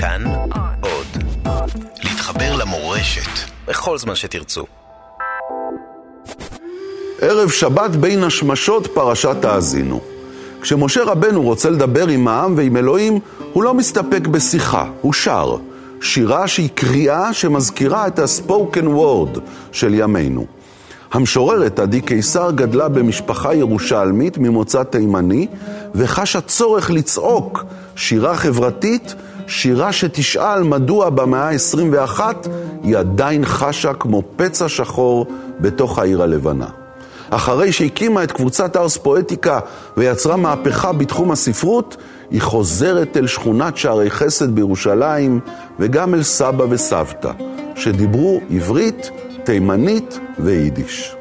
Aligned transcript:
כאן 0.00 0.24
עוד. 0.80 1.06
להתחבר 2.04 2.56
למורשת 2.56 3.50
בכל 3.68 3.98
זמן 3.98 4.14
שתרצו. 4.14 4.64
ערב 7.20 7.50
שבת 7.50 7.90
בין 7.90 8.24
השמשות 8.24 8.86
פרשת 8.86 9.44
האזינו. 9.44 10.00
כשמשה 10.60 11.04
רבנו 11.04 11.42
רוצה 11.42 11.70
לדבר 11.70 12.08
עם 12.08 12.28
העם 12.28 12.54
ועם 12.56 12.76
אלוהים, 12.76 13.18
הוא 13.52 13.62
לא 13.62 13.74
מסתפק 13.74 14.26
בשיחה, 14.26 14.90
הוא 15.00 15.12
שר. 15.12 15.56
שירה 16.00 16.48
שהיא 16.48 16.68
קריאה 16.74 17.32
שמזכירה 17.32 18.06
את 18.06 18.18
הספוקן 18.18 18.86
וורד 18.86 19.38
של 19.72 19.94
ימינו. 19.94 20.46
המשוררת 21.12 21.78
עדי 21.78 22.00
קיסר 22.00 22.50
גדלה 22.50 22.88
במשפחה 22.88 23.54
ירושלמית 23.54 24.38
ממוצא 24.38 24.82
תימני, 24.82 25.46
וחשה 25.94 26.40
צורך 26.40 26.90
לצעוק 26.90 27.64
שירה 27.96 28.36
חברתית, 28.36 29.14
שירה 29.48 29.92
שתשאל 29.92 30.62
מדוע 30.62 31.10
במאה 31.10 31.48
ה-21 31.48 32.20
היא 32.82 32.96
עדיין 32.96 33.44
חשה 33.44 33.94
כמו 33.94 34.22
פצע 34.36 34.68
שחור 34.68 35.26
בתוך 35.60 35.98
העיר 35.98 36.22
הלבנה. 36.22 36.66
אחרי 37.30 37.72
שהקימה 37.72 38.24
את 38.24 38.32
קבוצת 38.32 38.76
ארס 38.76 38.96
פואטיקה 38.96 39.60
ויצרה 39.96 40.36
מהפכה 40.36 40.92
בתחום 40.92 41.30
הספרות, 41.32 41.96
היא 42.30 42.42
חוזרת 42.42 43.16
אל 43.16 43.26
שכונת 43.26 43.76
שערי 43.76 44.10
חסד 44.10 44.50
בירושלים 44.54 45.40
וגם 45.78 46.14
אל 46.14 46.22
סבא 46.22 46.64
וסבתא, 46.70 47.30
שדיברו 47.74 48.40
עברית, 48.50 49.10
תימנית 49.44 50.18
ויידיש. 50.38 51.17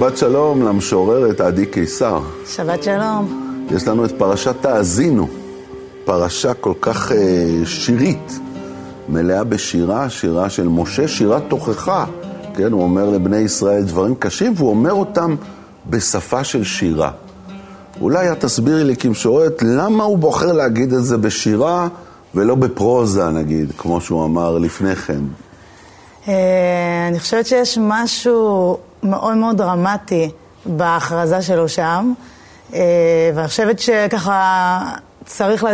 שבת 0.00 0.16
שלום 0.16 0.62
למשוררת 0.62 1.40
עדי 1.40 1.66
קיסר. 1.66 2.20
שבת 2.46 2.82
שלום. 2.82 3.50
יש 3.70 3.88
לנו 3.88 4.04
את 4.04 4.12
פרשת 4.18 4.54
תאזינו, 4.60 5.28
פרשה 6.04 6.54
כל 6.54 6.72
כך 6.80 7.12
אה, 7.12 7.18
שירית, 7.64 8.38
מלאה 9.08 9.44
בשירה, 9.44 10.10
שירה 10.10 10.50
של 10.50 10.68
משה, 10.68 11.08
שירת 11.08 11.42
תוכחה. 11.48 12.04
כן, 12.54 12.72
הוא 12.72 12.82
אומר 12.82 13.10
לבני 13.10 13.36
ישראל 13.36 13.82
דברים 13.82 14.14
קשים, 14.14 14.52
והוא 14.56 14.70
אומר 14.70 14.92
אותם 14.92 15.36
בשפה 15.90 16.44
של 16.44 16.64
שירה. 16.64 17.10
אולי 18.00 18.32
את 18.32 18.40
תסבירי 18.40 18.84
לי 18.84 18.96
כמשוררת, 18.96 19.62
למה 19.62 20.04
הוא 20.04 20.18
בוחר 20.18 20.52
להגיד 20.52 20.92
את 20.92 21.04
זה 21.04 21.16
בשירה 21.16 21.88
ולא 22.34 22.54
בפרוזה, 22.54 23.30
נגיד, 23.30 23.72
כמו 23.78 24.00
שהוא 24.00 24.24
אמר 24.24 24.58
לפני 24.58 24.96
כן? 24.96 25.20
אה, 26.28 27.08
אני 27.08 27.20
חושבת 27.20 27.46
שיש 27.46 27.78
משהו 27.82 28.78
מאוד 29.02 29.36
מאוד 29.36 29.56
דרמטי 29.56 30.30
בהכרזה 30.66 31.42
שלו 31.42 31.68
שם, 31.68 32.12
אה, 32.74 32.80
ואני 33.34 33.48
חושבת 33.48 33.78
שככה 33.78 34.80
צריך 35.24 35.64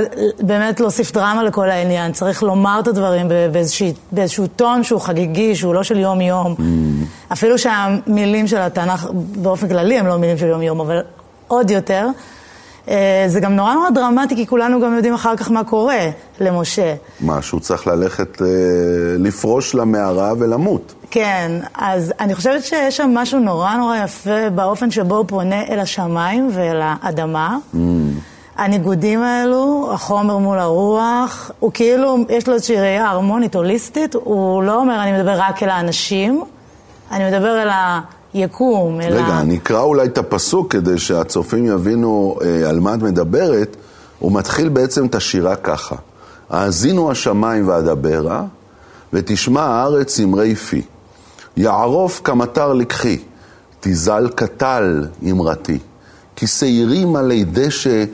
באמת 0.41 0.81
להוסיף 0.81 1.13
דרמה 1.13 1.43
לכל 1.43 1.71
העניין, 1.71 2.13
צריך 2.13 2.43
לומר 2.43 2.81
את 2.83 2.89
הדברים 2.89 3.29
באיזשה, 3.53 3.85
באיזשהו 4.13 4.47
טון 4.47 4.85
שהוא 4.85 5.01
חגיגי, 5.01 5.55
שהוא 5.55 5.75
לא 5.75 5.83
של 5.83 5.99
יום-יום. 5.99 6.55
Mm. 6.59 7.33
אפילו 7.33 7.59
שהמילים 7.59 8.47
של 8.47 8.57
התנ"ך 8.57 9.07
באופן 9.13 9.69
כללי 9.69 9.99
הם 9.99 10.07
לא 10.07 10.17
מילים 10.17 10.39
של 10.39 10.47
יום-יום, 10.47 10.81
אבל 10.81 11.01
עוד 11.49 11.71
יותר. 11.71 12.07
אה, 12.89 13.25
זה 13.27 13.41
גם 13.41 13.57
נורא 13.57 13.75
נורא 13.75 13.91
דרמטי, 13.91 14.37
כי 14.37 14.47
כולנו 14.47 14.81
גם 14.81 14.97
יודעים 14.97 15.15
אחר 15.15 15.37
כך 15.37 15.51
מה 15.51 15.65
קורה 15.65 16.11
למשה. 16.41 16.95
מה, 17.21 17.43
שהוא 17.43 17.61
צריך 17.61 17.87
ללכת 17.87 18.43
אה, 18.43 18.47
לפרוש 19.19 19.75
למערה 19.75 20.33
ולמות. 20.39 20.95
כן, 21.11 21.53
אז 21.75 22.13
אני 22.21 22.35
חושבת 22.35 22.65
שיש 22.65 22.97
שם 22.97 23.11
משהו 23.15 23.41
נורא 23.41 23.75
נורא 23.75 23.97
יפה 23.97 24.51
באופן 24.55 24.91
שבו 24.91 25.17
הוא 25.17 25.25
פונה 25.29 25.63
אל 25.63 25.79
השמיים 25.79 26.51
ואל 26.53 26.81
האדמה. 26.83 27.57
Mm. 27.75 27.79
הניגודים 28.57 29.23
האלו, 29.23 29.91
החומר 29.93 30.39
מול 30.39 30.59
הרוח, 30.59 31.51
הוא 31.59 31.71
כאילו, 31.75 32.17
יש 32.29 32.49
לו 32.49 32.55
איזושהי 32.55 32.77
ראייה 32.77 33.11
הרמונית, 33.11 33.55
הוליסטית, 33.55 34.15
הוא 34.15 34.63
לא 34.63 34.81
אומר, 34.81 35.03
אני 35.03 35.13
מדבר 35.13 35.35
רק 35.39 35.63
אל 35.63 35.69
האנשים, 35.69 36.45
אני 37.11 37.31
מדבר 37.31 37.63
אל 37.63 37.69
ה... 37.69 38.01
יקום, 38.37 39.01
אלא... 39.01 39.17
רגע, 39.17 39.41
אני 39.41 39.57
אקרא 39.57 39.81
אולי 39.81 40.07
את 40.07 40.19
הפסוק 40.19 40.73
כדי 40.73 40.99
שהצופים 40.99 41.67
יבינו 41.67 42.39
אה, 42.45 42.69
על 42.69 42.81
מה 42.81 42.95
את 42.95 43.03
מדברת. 43.03 43.77
הוא 44.19 44.33
מתחיל 44.33 44.69
בעצם 44.69 45.07
את 45.07 45.15
השירה 45.15 45.57
ככה: 45.57 45.97
האזינו 46.51 47.11
השמיים 47.11 47.69
ואדברה, 47.69 48.45
ותשמע 49.13 49.63
הארץ 49.63 50.21
אמרי 50.21 50.55
פי. 50.55 50.83
יערוף 51.57 52.21
כמטר 52.25 52.73
לקחי, 52.73 53.19
תזל 53.81 54.29
קטל 54.35 55.07
אמרתי. 55.31 55.79
כי 56.37 56.47
שעירים 56.47 57.17
עלי 57.17 57.45
דשא 57.45 58.05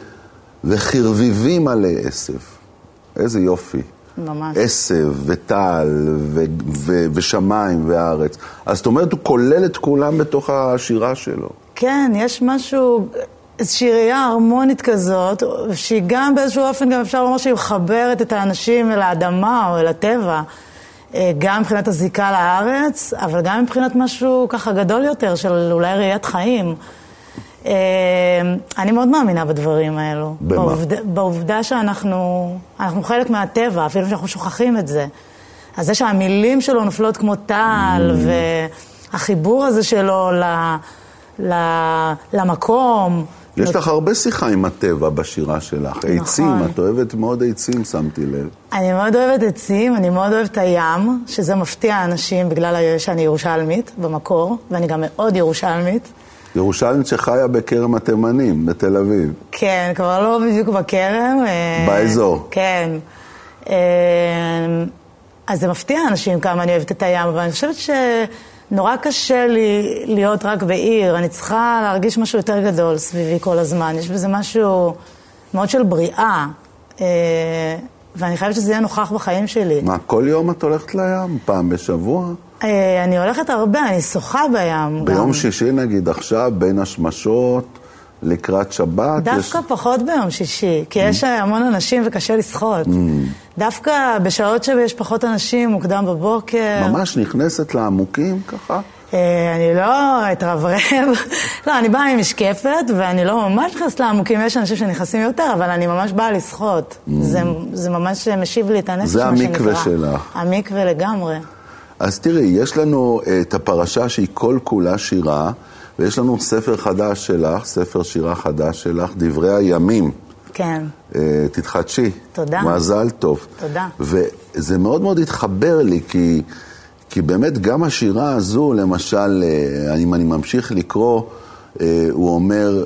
וחרביבים 0.64 1.68
עלי 1.68 1.96
עשב. 2.04 2.38
איזה 3.16 3.40
יופי. 3.40 3.82
ממש. 4.18 4.56
עשב 4.56 5.12
וטל 5.26 5.88
ו- 6.18 6.44
ו- 6.76 7.06
ושמיים 7.14 7.84
וארץ. 7.86 8.36
אז 8.66 8.76
זאת 8.76 8.86
אומרת, 8.86 9.12
הוא 9.12 9.20
כולל 9.22 9.64
את 9.64 9.76
כולם 9.76 10.18
בתוך 10.18 10.50
השירה 10.50 11.14
שלו. 11.14 11.48
כן, 11.74 12.12
יש 12.14 12.42
משהו, 12.42 13.08
איזושהי 13.58 13.92
ראייה 13.92 14.24
הרמונית 14.24 14.82
כזאת, 14.82 15.42
שהיא 15.74 16.02
גם 16.06 16.34
באיזשהו 16.34 16.62
אופן, 16.62 16.90
גם 16.90 17.00
אפשר 17.00 17.24
לומר 17.24 17.38
שהיא 17.38 17.54
מחברת 17.54 18.22
את 18.22 18.32
האנשים 18.32 18.92
אל 18.92 19.02
האדמה 19.02 19.70
או 19.70 19.78
אל 19.80 19.86
הטבע. 19.86 20.42
אה, 21.14 21.32
גם 21.38 21.60
מבחינת 21.60 21.88
הזיקה 21.88 22.30
לארץ, 22.30 23.14
אבל 23.14 23.40
גם 23.40 23.62
מבחינת 23.62 23.92
משהו 23.94 24.46
ככה 24.48 24.72
גדול 24.72 25.04
יותר, 25.04 25.34
של 25.34 25.70
אולי 25.72 25.96
ראיית 25.96 26.24
חיים. 26.24 26.74
אה, 27.66 27.72
אני 28.78 28.92
מאוד 28.92 29.08
מאמינה 29.08 29.44
בדברים 29.44 29.98
האלו. 29.98 30.34
במה? 30.40 30.56
בעובד, 30.56 31.14
בעובדה 31.14 31.62
שאנחנו 31.62 32.52
אנחנו 32.80 33.02
חלק 33.02 33.30
מהטבע, 33.30 33.86
אפילו 33.86 34.08
שאנחנו 34.08 34.28
שוכחים 34.28 34.78
את 34.78 34.88
זה. 34.88 35.06
אז 35.76 35.86
זה 35.86 35.94
שהמילים 35.94 36.60
שלו 36.60 36.84
נופלות 36.84 37.16
כמו 37.16 37.36
טל, 37.36 38.14
mm. 38.14 39.12
והחיבור 39.12 39.64
הזה 39.64 39.82
שלו 39.82 40.30
ל, 40.32 40.44
ל, 41.38 41.52
למקום. 42.32 43.24
יש 43.56 43.68
נת... 43.68 43.74
לך 43.74 43.88
הרבה 43.88 44.14
שיחה 44.14 44.48
עם 44.48 44.64
הטבע 44.64 45.08
בשירה 45.08 45.60
שלך. 45.60 45.96
נכון. 45.96 46.18
עצים, 46.18 46.56
את 46.72 46.78
אוהבת 46.78 47.14
מאוד 47.14 47.42
עצים, 47.50 47.84
שמתי 47.84 48.26
לב. 48.26 48.48
אני 48.72 48.92
מאוד 48.92 49.16
אוהבת 49.16 49.42
עצים, 49.42 49.96
אני 49.96 50.10
מאוד 50.10 50.32
אוהבת 50.32 50.58
הים, 50.58 51.24
שזה 51.26 51.54
מפתיע 51.54 52.04
אנשים 52.04 52.48
בגלל 52.48 52.98
שאני 52.98 53.22
ירושלמית 53.22 53.90
במקור, 53.98 54.56
ואני 54.70 54.86
גם 54.86 55.00
מאוד 55.06 55.36
ירושלמית. 55.36 56.08
ירושלמית 56.56 57.06
שחיה 57.06 57.46
בכרם 57.46 57.94
התימנים, 57.94 58.66
בתל 58.66 58.96
אביב. 58.96 59.32
כן, 59.50 59.92
כבר 59.94 60.22
לא 60.22 60.38
בדיוק 60.46 60.68
בכרם. 60.68 61.44
אה, 61.46 61.84
באזור. 61.88 62.48
כן. 62.50 62.90
אה, 63.70 63.74
אז 65.46 65.60
זה 65.60 65.68
מפתיע 65.68 66.00
אנשים 66.08 66.40
כמה 66.40 66.62
אני 66.62 66.72
אוהבת 66.72 66.92
את 66.92 67.02
הים, 67.02 67.28
אבל 67.28 67.38
אני 67.38 67.52
חושבת 67.52 67.74
שנורא 68.72 68.96
קשה 68.96 69.46
לי 69.46 70.02
להיות 70.06 70.44
רק 70.44 70.62
בעיר. 70.62 71.18
אני 71.18 71.28
צריכה 71.28 71.80
להרגיש 71.82 72.18
משהו 72.18 72.38
יותר 72.38 72.60
גדול 72.70 72.98
סביבי 72.98 73.38
כל 73.40 73.58
הזמן. 73.58 73.94
יש 73.98 74.10
בזה 74.10 74.28
משהו 74.28 74.94
מאוד 75.54 75.68
של 75.68 75.82
בריאה. 75.82 76.46
אה, 77.00 77.06
ואני 78.16 78.36
חייבת 78.36 78.54
שזה 78.54 78.70
יהיה 78.70 78.80
נוכח 78.80 79.12
בחיים 79.12 79.46
שלי. 79.46 79.80
מה, 79.82 79.96
כל 80.06 80.24
יום 80.28 80.50
את 80.50 80.62
הולכת 80.62 80.94
לים? 80.94 81.38
פעם 81.44 81.68
בשבוע? 81.68 82.26
אה, 82.64 83.04
אני 83.04 83.18
הולכת 83.18 83.50
הרבה, 83.50 83.88
אני 83.88 84.02
שוחה 84.02 84.42
בים. 84.52 85.04
ביום 85.04 85.26
גם. 85.26 85.32
שישי 85.32 85.72
נגיד 85.72 86.08
עכשיו, 86.08 86.52
בין 86.58 86.78
השמשות, 86.78 87.66
לקראת 88.22 88.72
שבת. 88.72 89.22
דווקא 89.22 89.58
יש... 89.58 89.64
פחות 89.68 90.02
ביום 90.02 90.30
שישי, 90.30 90.84
כי 90.90 91.00
mm. 91.00 91.04
יש 91.04 91.24
המון 91.24 91.62
אנשים 91.62 92.02
וקשה 92.06 92.36
לשחות. 92.36 92.86
Mm. 92.86 92.90
דווקא 93.58 94.18
בשעות 94.22 94.64
שיש 94.64 94.94
פחות 94.94 95.24
אנשים, 95.24 95.68
מוקדם 95.68 96.04
בבוקר. 96.06 96.88
ממש 96.88 97.16
נכנסת 97.16 97.74
לעמוקים 97.74 98.40
ככה? 98.46 98.80
אה, 99.14 99.56
אני 99.56 99.74
לא 99.74 100.32
אתרברב, 100.32 101.08
לא, 101.66 101.78
אני 101.78 101.88
באה 101.88 102.10
עם 102.10 102.18
משקפת 102.18 102.90
ואני 102.96 103.24
לא 103.24 103.48
ממש 103.48 103.74
נכנסת 103.76 104.00
לעמוקים, 104.00 104.40
יש 104.40 104.56
אנשים 104.56 104.76
שנכנסים 104.76 105.22
יותר, 105.22 105.50
אבל 105.54 105.70
אני 105.70 105.86
ממש 105.86 106.12
באה 106.12 106.32
לשחות. 106.32 106.96
Mm. 107.08 107.10
זה, 107.20 107.40
זה 107.72 107.90
ממש 107.90 108.28
משיב 108.28 108.70
לי 108.70 108.78
את 108.78 108.88
הנפש, 108.88 109.08
זה 109.08 109.24
המקווה 109.24 109.76
שלך. 109.76 110.30
המקווה 110.34 110.84
לגמרי. 110.84 111.36
אז 111.98 112.18
תראי, 112.18 112.44
יש 112.44 112.76
לנו 112.76 113.20
אה, 113.26 113.40
את 113.40 113.54
הפרשה 113.54 114.08
שהיא 114.08 114.28
כל 114.34 114.58
כולה 114.64 114.98
שירה, 114.98 115.52
ויש 115.98 116.18
לנו 116.18 116.40
ספר 116.40 116.76
חדש 116.76 117.26
שלך, 117.26 117.64
ספר 117.64 118.02
שירה 118.02 118.34
חדש 118.34 118.82
שלך, 118.82 119.10
דברי 119.16 119.54
הימים. 119.54 120.10
כן. 120.54 120.84
Uh, 121.12 121.16
תתחדשי. 121.52 122.10
תודה. 122.32 122.62
מזל 122.62 123.10
טוב. 123.10 123.46
תודה. 123.60 123.88
וזה 124.00 124.78
מאוד 124.78 125.02
מאוד 125.02 125.18
התחבר 125.18 125.82
לי, 125.82 126.00
כי, 126.08 126.42
כי 127.10 127.22
באמת 127.22 127.58
גם 127.58 127.84
השירה 127.84 128.32
הזו, 128.32 128.72
למשל, 128.72 129.44
אה, 129.44 129.96
אם 129.96 130.14
אני 130.14 130.24
ממשיך 130.24 130.72
לקרוא, 130.72 131.22
אה, 131.80 132.08
הוא 132.10 132.34
אומר, 132.34 132.84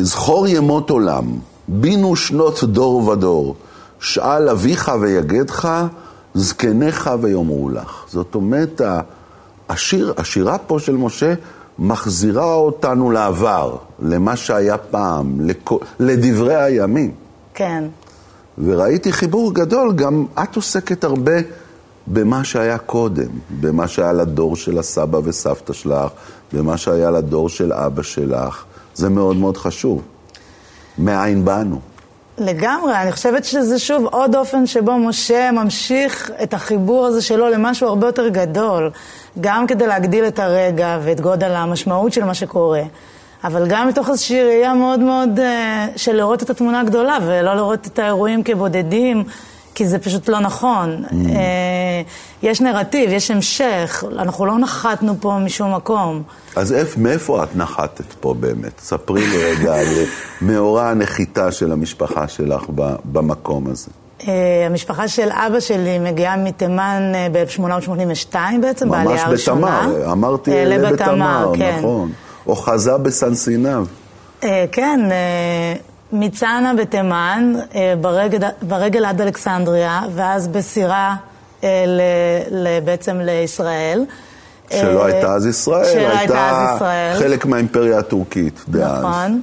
זכור 0.00 0.46
ימות 0.46 0.90
עולם, 0.90 1.24
בינו 1.68 2.16
שנות 2.16 2.64
דור 2.64 3.08
ודור, 3.08 3.54
שאל 4.00 4.48
אביך 4.48 4.92
ויגדך, 5.00 5.86
זקניך 6.34 7.10
ויאמרו 7.20 7.68
לך. 7.70 8.04
זאת 8.08 8.34
אומרת, 8.34 8.80
השיר, 9.68 10.14
השירה 10.16 10.58
פה 10.58 10.78
של 10.78 10.96
משה 10.96 11.34
מחזירה 11.78 12.54
אותנו 12.54 13.10
לעבר, 13.10 13.76
למה 14.02 14.36
שהיה 14.36 14.78
פעם, 14.78 15.40
לדברי 16.00 16.56
הימים. 16.56 17.12
כן. 17.54 17.84
וראיתי 18.64 19.12
חיבור 19.12 19.54
גדול, 19.54 19.92
גם 19.92 20.26
את 20.42 20.56
עוסקת 20.56 21.04
הרבה 21.04 21.36
במה 22.06 22.44
שהיה 22.44 22.78
קודם, 22.78 23.28
במה 23.60 23.88
שהיה 23.88 24.12
לדור 24.12 24.56
של 24.56 24.78
הסבא 24.78 25.20
וסבתא 25.24 25.72
שלך, 25.72 26.10
במה 26.52 26.76
שהיה 26.76 27.10
לדור 27.10 27.48
של 27.48 27.72
אבא 27.72 28.02
שלך. 28.02 28.64
זה 28.94 29.08
מאוד 29.08 29.36
מאוד 29.36 29.56
חשוב. 29.56 30.02
מאין 30.98 31.44
באנו. 31.44 31.80
לגמרי, 32.40 32.96
אני 33.02 33.12
חושבת 33.12 33.44
שזה 33.44 33.78
שוב 33.78 34.06
עוד 34.06 34.36
אופן 34.36 34.66
שבו 34.66 34.98
משה 34.98 35.50
ממשיך 35.50 36.30
את 36.42 36.54
החיבור 36.54 37.06
הזה 37.06 37.22
שלו 37.22 37.48
למשהו 37.48 37.88
הרבה 37.88 38.06
יותר 38.06 38.28
גדול, 38.28 38.90
גם 39.40 39.66
כדי 39.66 39.86
להגדיל 39.86 40.24
את 40.24 40.38
הרגע 40.38 40.98
ואת 41.02 41.20
גודל 41.20 41.50
המשמעות 41.50 42.12
של 42.12 42.24
מה 42.24 42.34
שקורה, 42.34 42.82
אבל 43.44 43.66
גם 43.68 43.88
מתוך 43.88 44.08
איזושהי 44.08 44.44
ראייה 44.44 44.74
מאוד 44.74 45.00
מאוד 45.00 45.38
uh, 45.38 45.42
של 45.98 46.12
לראות 46.12 46.42
את 46.42 46.50
התמונה 46.50 46.80
הגדולה 46.80 47.18
ולא 47.26 47.54
לראות 47.54 47.86
את 47.86 47.98
האירועים 47.98 48.42
כבודדים. 48.42 49.24
כי 49.78 49.86
זה 49.86 49.98
פשוט 49.98 50.28
לא 50.28 50.40
נכון. 50.40 51.04
Mm. 51.04 51.12
Uh, 51.12 51.36
יש 52.42 52.60
נרטיב, 52.60 53.12
יש 53.12 53.30
המשך, 53.30 54.04
אנחנו 54.18 54.46
לא 54.46 54.58
נחתנו 54.58 55.14
פה 55.20 55.38
משום 55.44 55.74
מקום. 55.74 56.22
אז 56.56 56.72
איפ, 56.72 56.96
מאיפה 56.96 57.44
את 57.44 57.56
נחתת 57.56 58.12
פה 58.20 58.34
באמת? 58.34 58.80
ספרי 58.80 59.26
לי 59.26 59.44
רגע 59.44 59.74
על 59.74 59.86
מאורע 60.42 60.88
הנחיתה 60.88 61.52
של 61.52 61.72
המשפחה 61.72 62.28
שלך 62.28 62.62
במקום 63.04 63.66
הזה. 63.66 63.90
Uh, 64.20 64.24
המשפחה 64.66 65.08
של 65.08 65.28
אבא 65.30 65.60
שלי 65.60 65.98
מגיעה 65.98 66.36
מתימן 66.36 67.12
uh, 67.14 67.32
ב-1882 67.32 68.36
בעצם, 68.60 68.88
בעלייה 68.90 69.26
הראשונה. 69.26 69.60
ממש 69.60 69.86
בתמר, 69.86 70.12
אמרתי 70.12 70.50
uh, 70.50 70.54
לב 70.54 70.92
בתמר, 70.92 71.52
כן. 71.56 71.76
נכון. 71.78 72.12
או 72.46 72.56
חזה 72.56 72.96
בסנסינב. 72.96 73.86
כן, 74.72 75.00
מצאנה 76.12 76.74
בתימן, 76.74 77.52
אה, 77.74 77.94
ברגל, 78.00 78.38
ברגל 78.62 79.04
עד 79.04 79.20
אלכסנדריה, 79.20 80.02
ואז 80.14 80.48
בסירה 80.48 81.16
אה, 81.64 81.84
ל, 81.86 82.00
ל, 82.50 82.80
בעצם 82.80 83.20
לישראל. 83.20 84.04
שלא 84.70 85.04
הייתה 85.04 85.34
אז 85.34 85.46
ישראל, 85.46 85.84
שלא 85.84 86.18
הייתה 86.18 86.50
אז 86.50 86.76
ישראל. 86.76 87.18
חלק 87.18 87.46
מהאימפריה 87.46 87.98
הטורקית 87.98 88.64
דאז. 88.68 89.04
נכון. 89.04 89.40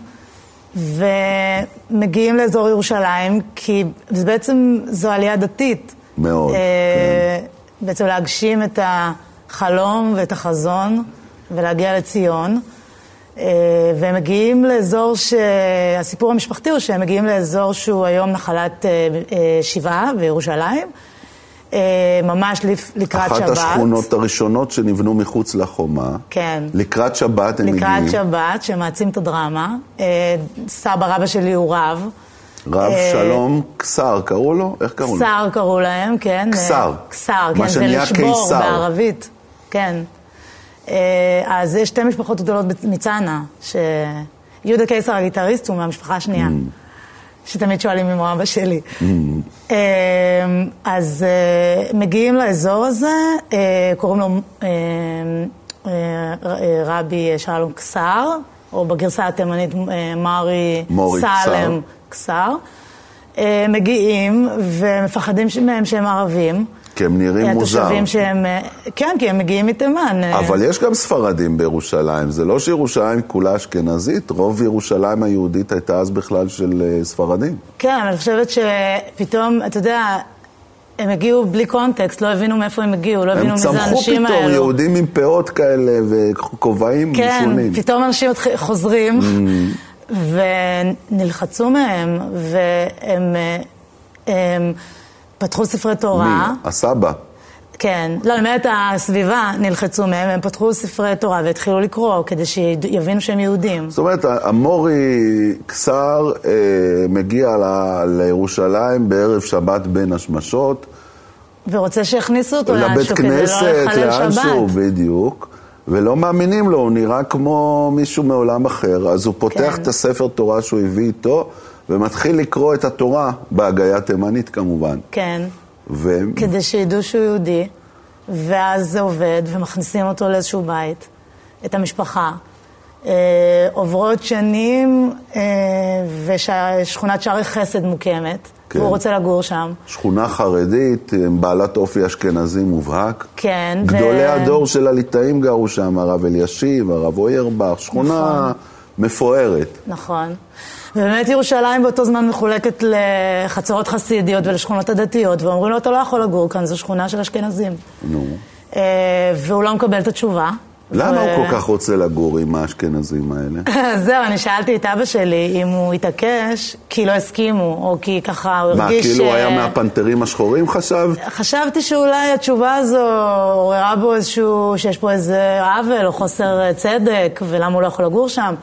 ומגיעים 1.91 2.37
לאזור 2.37 2.69
ירושלים, 2.69 3.41
כי 3.55 3.83
בעצם 4.25 4.79
זו 4.87 5.11
עלייה 5.11 5.35
דתית. 5.35 5.95
מאוד, 6.17 6.51
כן. 6.51 7.45
בעצם 7.81 8.05
להגשים 8.05 8.63
את 8.63 8.79
החלום 8.81 10.13
ואת 10.17 10.31
החזון 10.31 11.03
ולהגיע 11.51 11.97
לציון. 11.97 12.61
אה, 13.37 13.43
והם 13.99 14.15
מגיעים 14.15 14.65
לאזור 14.65 15.15
שהסיפור 15.15 16.31
המשפחתי 16.31 16.69
הוא 16.69 16.79
שהם 16.79 17.01
מגיעים 17.01 17.25
לאזור 17.25 17.73
שהוא 17.73 18.05
היום 18.05 18.29
נחלת 18.29 18.85
אה, 18.85 18.89
אה, 19.31 19.59
שבעה 19.61 20.11
בירושלים, 20.19 20.87
ממש 22.23 22.61
לקראת 22.95 23.31
אחת 23.31 23.35
שבת. 23.35 23.57
אחת 23.57 23.57
השכונות 23.57 24.13
הראשונות 24.13 24.71
שנבנו 24.71 25.13
מחוץ 25.13 25.55
לחומה. 25.55 26.09
כן. 26.29 26.63
לקראת 26.73 27.15
שבת 27.15 27.59
הם 27.59 27.65
לקראת 27.65 27.81
מגיעים. 27.81 28.07
לקראת 28.07 28.11
שבת, 28.11 28.63
שמעצים 28.63 29.09
את 29.09 29.17
הדרמה. 29.17 29.75
סבא 30.67 31.15
רבא 31.15 31.25
שלי 31.25 31.53
הוא 31.53 31.75
רב. 31.75 32.09
רב 32.71 32.93
שלום 33.11 33.61
כסר, 33.79 34.21
קראו 34.25 34.53
לו? 34.53 34.75
איך 34.81 34.93
קראו 34.93 35.17
לו? 35.17 35.25
כסר 35.25 35.49
קראו 35.53 35.79
להם, 35.79 36.17
כן. 36.17 36.49
כסר. 36.53 36.93
כסר, 37.09 37.51
כן, 37.55 37.67
זה 37.67 37.87
לשבור 37.87 38.49
בערבית. 38.49 39.29
כן. 39.71 40.03
אה, 40.89 41.43
אז 41.47 41.75
יש 41.75 41.89
שתי 41.89 42.03
משפחות 42.03 42.41
גדולות 42.41 42.65
מצאנה, 42.83 43.43
שיהודה 43.61 44.85
קיסר 44.87 45.13
הגיטריסט 45.13 45.67
הוא 45.67 45.77
מהמשפחה 45.77 46.15
השנייה, 46.15 46.47
mm. 46.47 47.49
שתמיד 47.49 47.81
שואלים 47.81 48.09
אם 48.09 48.17
הוא 48.17 48.31
אבא 48.31 48.45
שלי. 48.45 48.81
Mm. 48.85 49.03
אה, 49.71 49.75
אז 50.83 51.25
אה, 51.27 51.97
מגיעים 51.97 52.35
לאזור 52.35 52.85
הזה, 52.85 53.15
קוראים 53.97 54.19
לו 54.19 54.41
רבי 56.85 57.33
שלום 57.37 57.71
קסר, 57.73 58.29
או 58.73 58.85
בגרסה 58.85 59.27
התימנית 59.27 59.69
מרי 60.17 60.85
סלם 61.19 61.81
קסר. 62.09 62.55
מגיעים 63.69 64.49
ומפחדים 64.59 65.47
מהם 65.61 65.85
שהם 65.85 66.05
ערבים. 66.05 66.65
כי 66.95 67.05
הם 67.05 67.17
נראים 67.17 67.47
מוזר. 67.47 67.81
התושבים 67.81 68.05
שהם... 68.05 68.45
אה, 68.45 68.61
כן, 68.95 69.15
כי 69.19 69.29
הם 69.29 69.37
מגיעים 69.37 69.65
מתימן. 69.65 70.21
אה. 70.23 70.39
אבל 70.39 70.63
יש 70.63 70.79
גם 70.79 70.93
ספרדים 70.93 71.57
בירושלים. 71.57 72.31
זה 72.31 72.45
לא 72.45 72.59
שירושלים 72.59 73.21
כולה 73.27 73.55
אשכנזית, 73.55 74.31
רוב 74.31 74.61
ירושלים 74.61 75.23
היהודית 75.23 75.71
הייתה 75.71 75.99
אז 75.99 76.09
בכלל 76.09 76.47
של 76.47 76.81
אה, 76.85 77.05
ספרדים. 77.05 77.55
כן, 77.79 77.99
אני 78.07 78.17
חושבת 78.17 78.49
שפתאום, 78.49 79.59
אתה 79.65 79.77
יודע... 79.77 80.17
הם 80.99 81.09
הגיעו 81.09 81.45
בלי 81.45 81.65
קונטקסט, 81.65 82.21
לא 82.21 82.27
הבינו 82.27 82.57
מאיפה 82.57 82.83
הם 82.83 82.93
הגיעו, 82.93 83.25
לא 83.25 83.31
הבינו 83.31 83.51
מי 83.51 83.57
זה 83.57 83.69
האנשים 83.69 84.25
האלו. 84.25 84.25
הם 84.25 84.27
צמחו 84.27 84.37
פתאום, 84.37 84.51
יהודים 84.51 84.95
עם 84.95 85.05
פאות 85.05 85.49
כאלה 85.49 85.91
וכובעים 86.09 87.13
כן, 87.13 87.39
משונים. 87.41 87.73
כן, 87.73 87.81
פתאום 87.81 88.03
אנשים 88.03 88.31
חוזרים 88.55 89.19
mm. 89.19 90.13
ונלחצו 91.11 91.69
מהם, 91.69 92.19
והם... 92.33 93.35
הם, 94.27 94.73
פתחו 95.37 95.65
ספרי 95.65 95.95
תורה. 95.95 96.47
מי? 96.51 96.69
הסבא. 96.69 97.11
כן. 97.79 98.11
לא, 98.23 98.33
אני 98.33 98.39
אומרת, 98.39 98.65
הסביבה 98.71 99.51
נלחצו 99.59 100.07
מהם, 100.07 100.29
הם 100.29 100.41
פתחו 100.41 100.73
ספרי 100.73 101.15
תורה 101.15 101.41
והתחילו 101.45 101.79
לקרוא 101.79 102.23
כדי 102.23 102.45
שיבינו 102.45 103.21
שהם 103.21 103.39
יהודים. 103.39 103.89
זאת 103.89 103.97
אומרת, 103.97 104.25
המורי 104.25 104.93
קסר 105.65 106.31
אה, 106.45 106.51
מגיע 107.09 107.47
ל, 107.57 107.63
לירושלים 108.07 109.09
בערב 109.09 109.41
שבת 109.41 109.87
בין 109.87 110.13
השמשות. 110.13 110.85
ורוצה 111.71 112.03
שיכניסו 112.03 112.57
אותו 112.57 112.75
לאנשהו 112.75 113.15
כדי 113.15 113.29
לא 113.29 113.43
לחלל 113.43 113.91
שבת. 113.91 114.19
לאנשהו, 114.19 114.67
בדיוק. 114.67 115.49
ולא 115.87 116.15
מאמינים 116.15 116.69
לו, 116.69 116.77
הוא 116.77 116.91
נראה 116.91 117.23
כמו 117.23 117.91
מישהו 117.95 118.23
מעולם 118.23 118.65
אחר. 118.65 119.09
אז 119.09 119.25
הוא 119.25 119.33
פותח 119.37 119.75
כן. 119.75 119.81
את 119.81 119.87
הספר 119.87 120.27
תורה 120.27 120.61
שהוא 120.61 120.79
הביא 120.79 121.05
איתו. 121.05 121.49
ומתחיל 121.89 122.35
לקרוא 122.35 122.73
את 122.73 122.85
התורה 122.85 123.31
בהגייה 123.51 124.01
תימנית 124.01 124.49
כמובן. 124.49 124.99
כן. 125.11 125.41
ו... 125.89 126.19
כדי 126.35 126.61
שידעו 126.61 127.03
שהוא 127.03 127.23
יהודי, 127.23 127.67
ואז 128.29 128.91
זה 128.91 129.01
עובד, 129.01 129.41
ומכניסים 129.45 130.05
אותו 130.05 130.29
לאיזשהו 130.29 130.61
בית, 130.61 131.07
את 131.65 131.75
המשפחה. 131.75 132.31
אה, 133.05 133.67
עוברות 133.73 134.23
שנים, 134.23 135.13
אה, 135.35 135.41
ושכונת 136.25 137.21
שערי 137.21 137.43
חסד 137.43 137.83
מוקמת, 137.83 138.47
כן. 138.69 138.79
והוא 138.79 138.89
רוצה 138.89 139.19
לגור 139.19 139.43
שם. 139.43 139.73
שכונה 139.87 140.27
חרדית, 140.27 141.11
בעלת 141.39 141.77
אופי 141.77 142.05
אשכנזי 142.05 142.63
מובהק. 142.63 143.25
כן. 143.35 143.77
גדולי 143.85 144.25
ו... 144.25 144.31
הדור 144.31 144.67
של 144.67 144.87
הליטאים 144.87 145.41
גרו 145.41 145.67
שם, 145.67 145.97
הרב 145.97 146.25
אלישיב, 146.25 146.91
הרב 146.91 147.17
אוירבך, 147.17 147.79
שכונה 147.79 148.09
נכון. 148.09 148.53
מפוארת. 148.97 149.77
נכון. 149.87 150.35
ובאמת 150.95 151.29
ירושלים 151.29 151.83
באותו 151.83 152.05
זמן 152.05 152.27
מחולקת 152.27 152.83
לחצרות 152.87 153.87
חסידיות 153.87 154.47
ולשכונות 154.47 154.89
הדתיות, 154.89 155.41
ואומרים 155.41 155.71
לו, 155.71 155.77
אתה 155.77 155.91
לא 155.91 155.97
יכול 155.97 156.23
לגור 156.23 156.49
כאן, 156.49 156.65
זו 156.65 156.77
שכונה 156.77 157.09
של 157.09 157.19
אשכנזים. 157.19 157.73
נו. 158.03 158.25
אה, 158.75 158.81
והוא 159.35 159.63
לא 159.63 159.75
מקבל 159.75 159.99
את 159.99 160.07
התשובה. 160.07 160.49
למה. 160.91 161.21
הוא 161.21 161.45
כל 161.45 161.51
כך 161.51 161.63
רוצה 161.63 161.95
לגור 161.95 162.37
עם 162.37 162.55
האשכנזים 162.55 163.31
האלה? 163.31 163.61
זהו, 164.05 164.23
אני 164.23 164.37
שאלתי 164.37 164.75
את 164.75 164.85
אבא 164.85 165.05
שלי 165.05 165.61
אם 165.61 165.67
הוא 165.67 165.93
התעקש 165.93 166.75
כי 166.89 167.05
לא 167.05 167.11
הסכימו, 167.11 167.79
או 167.81 167.97
כי 168.01 168.21
ככה 168.23 168.61
הוא 168.61 168.71
הרגיש... 168.71 169.05
מה, 169.05 169.13
כאילו 169.13 169.25
הוא 169.25 169.33
היה 169.33 169.49
מהפנתרים 169.49 170.23
השחורים 170.23 170.67
חשב? 170.67 171.09
חשבתי 171.29 171.81
שאולי 171.81 172.31
התשובה 172.31 172.75
הזו 172.75 173.07
עוררה 173.53 173.95
בו 173.95 174.15
איזשהו, 174.15 174.73
שיש 174.77 174.97
פה 174.97 175.11
איזה 175.11 175.59
עוול 175.61 176.05
או 176.05 176.11
חוסר 176.11 176.73
צדק, 176.73 177.41
ולמה 177.49 177.73
הוא 177.73 177.81
לא 177.81 177.87
יכול 177.87 178.05
לגור 178.05 178.29
שם. 178.29 178.55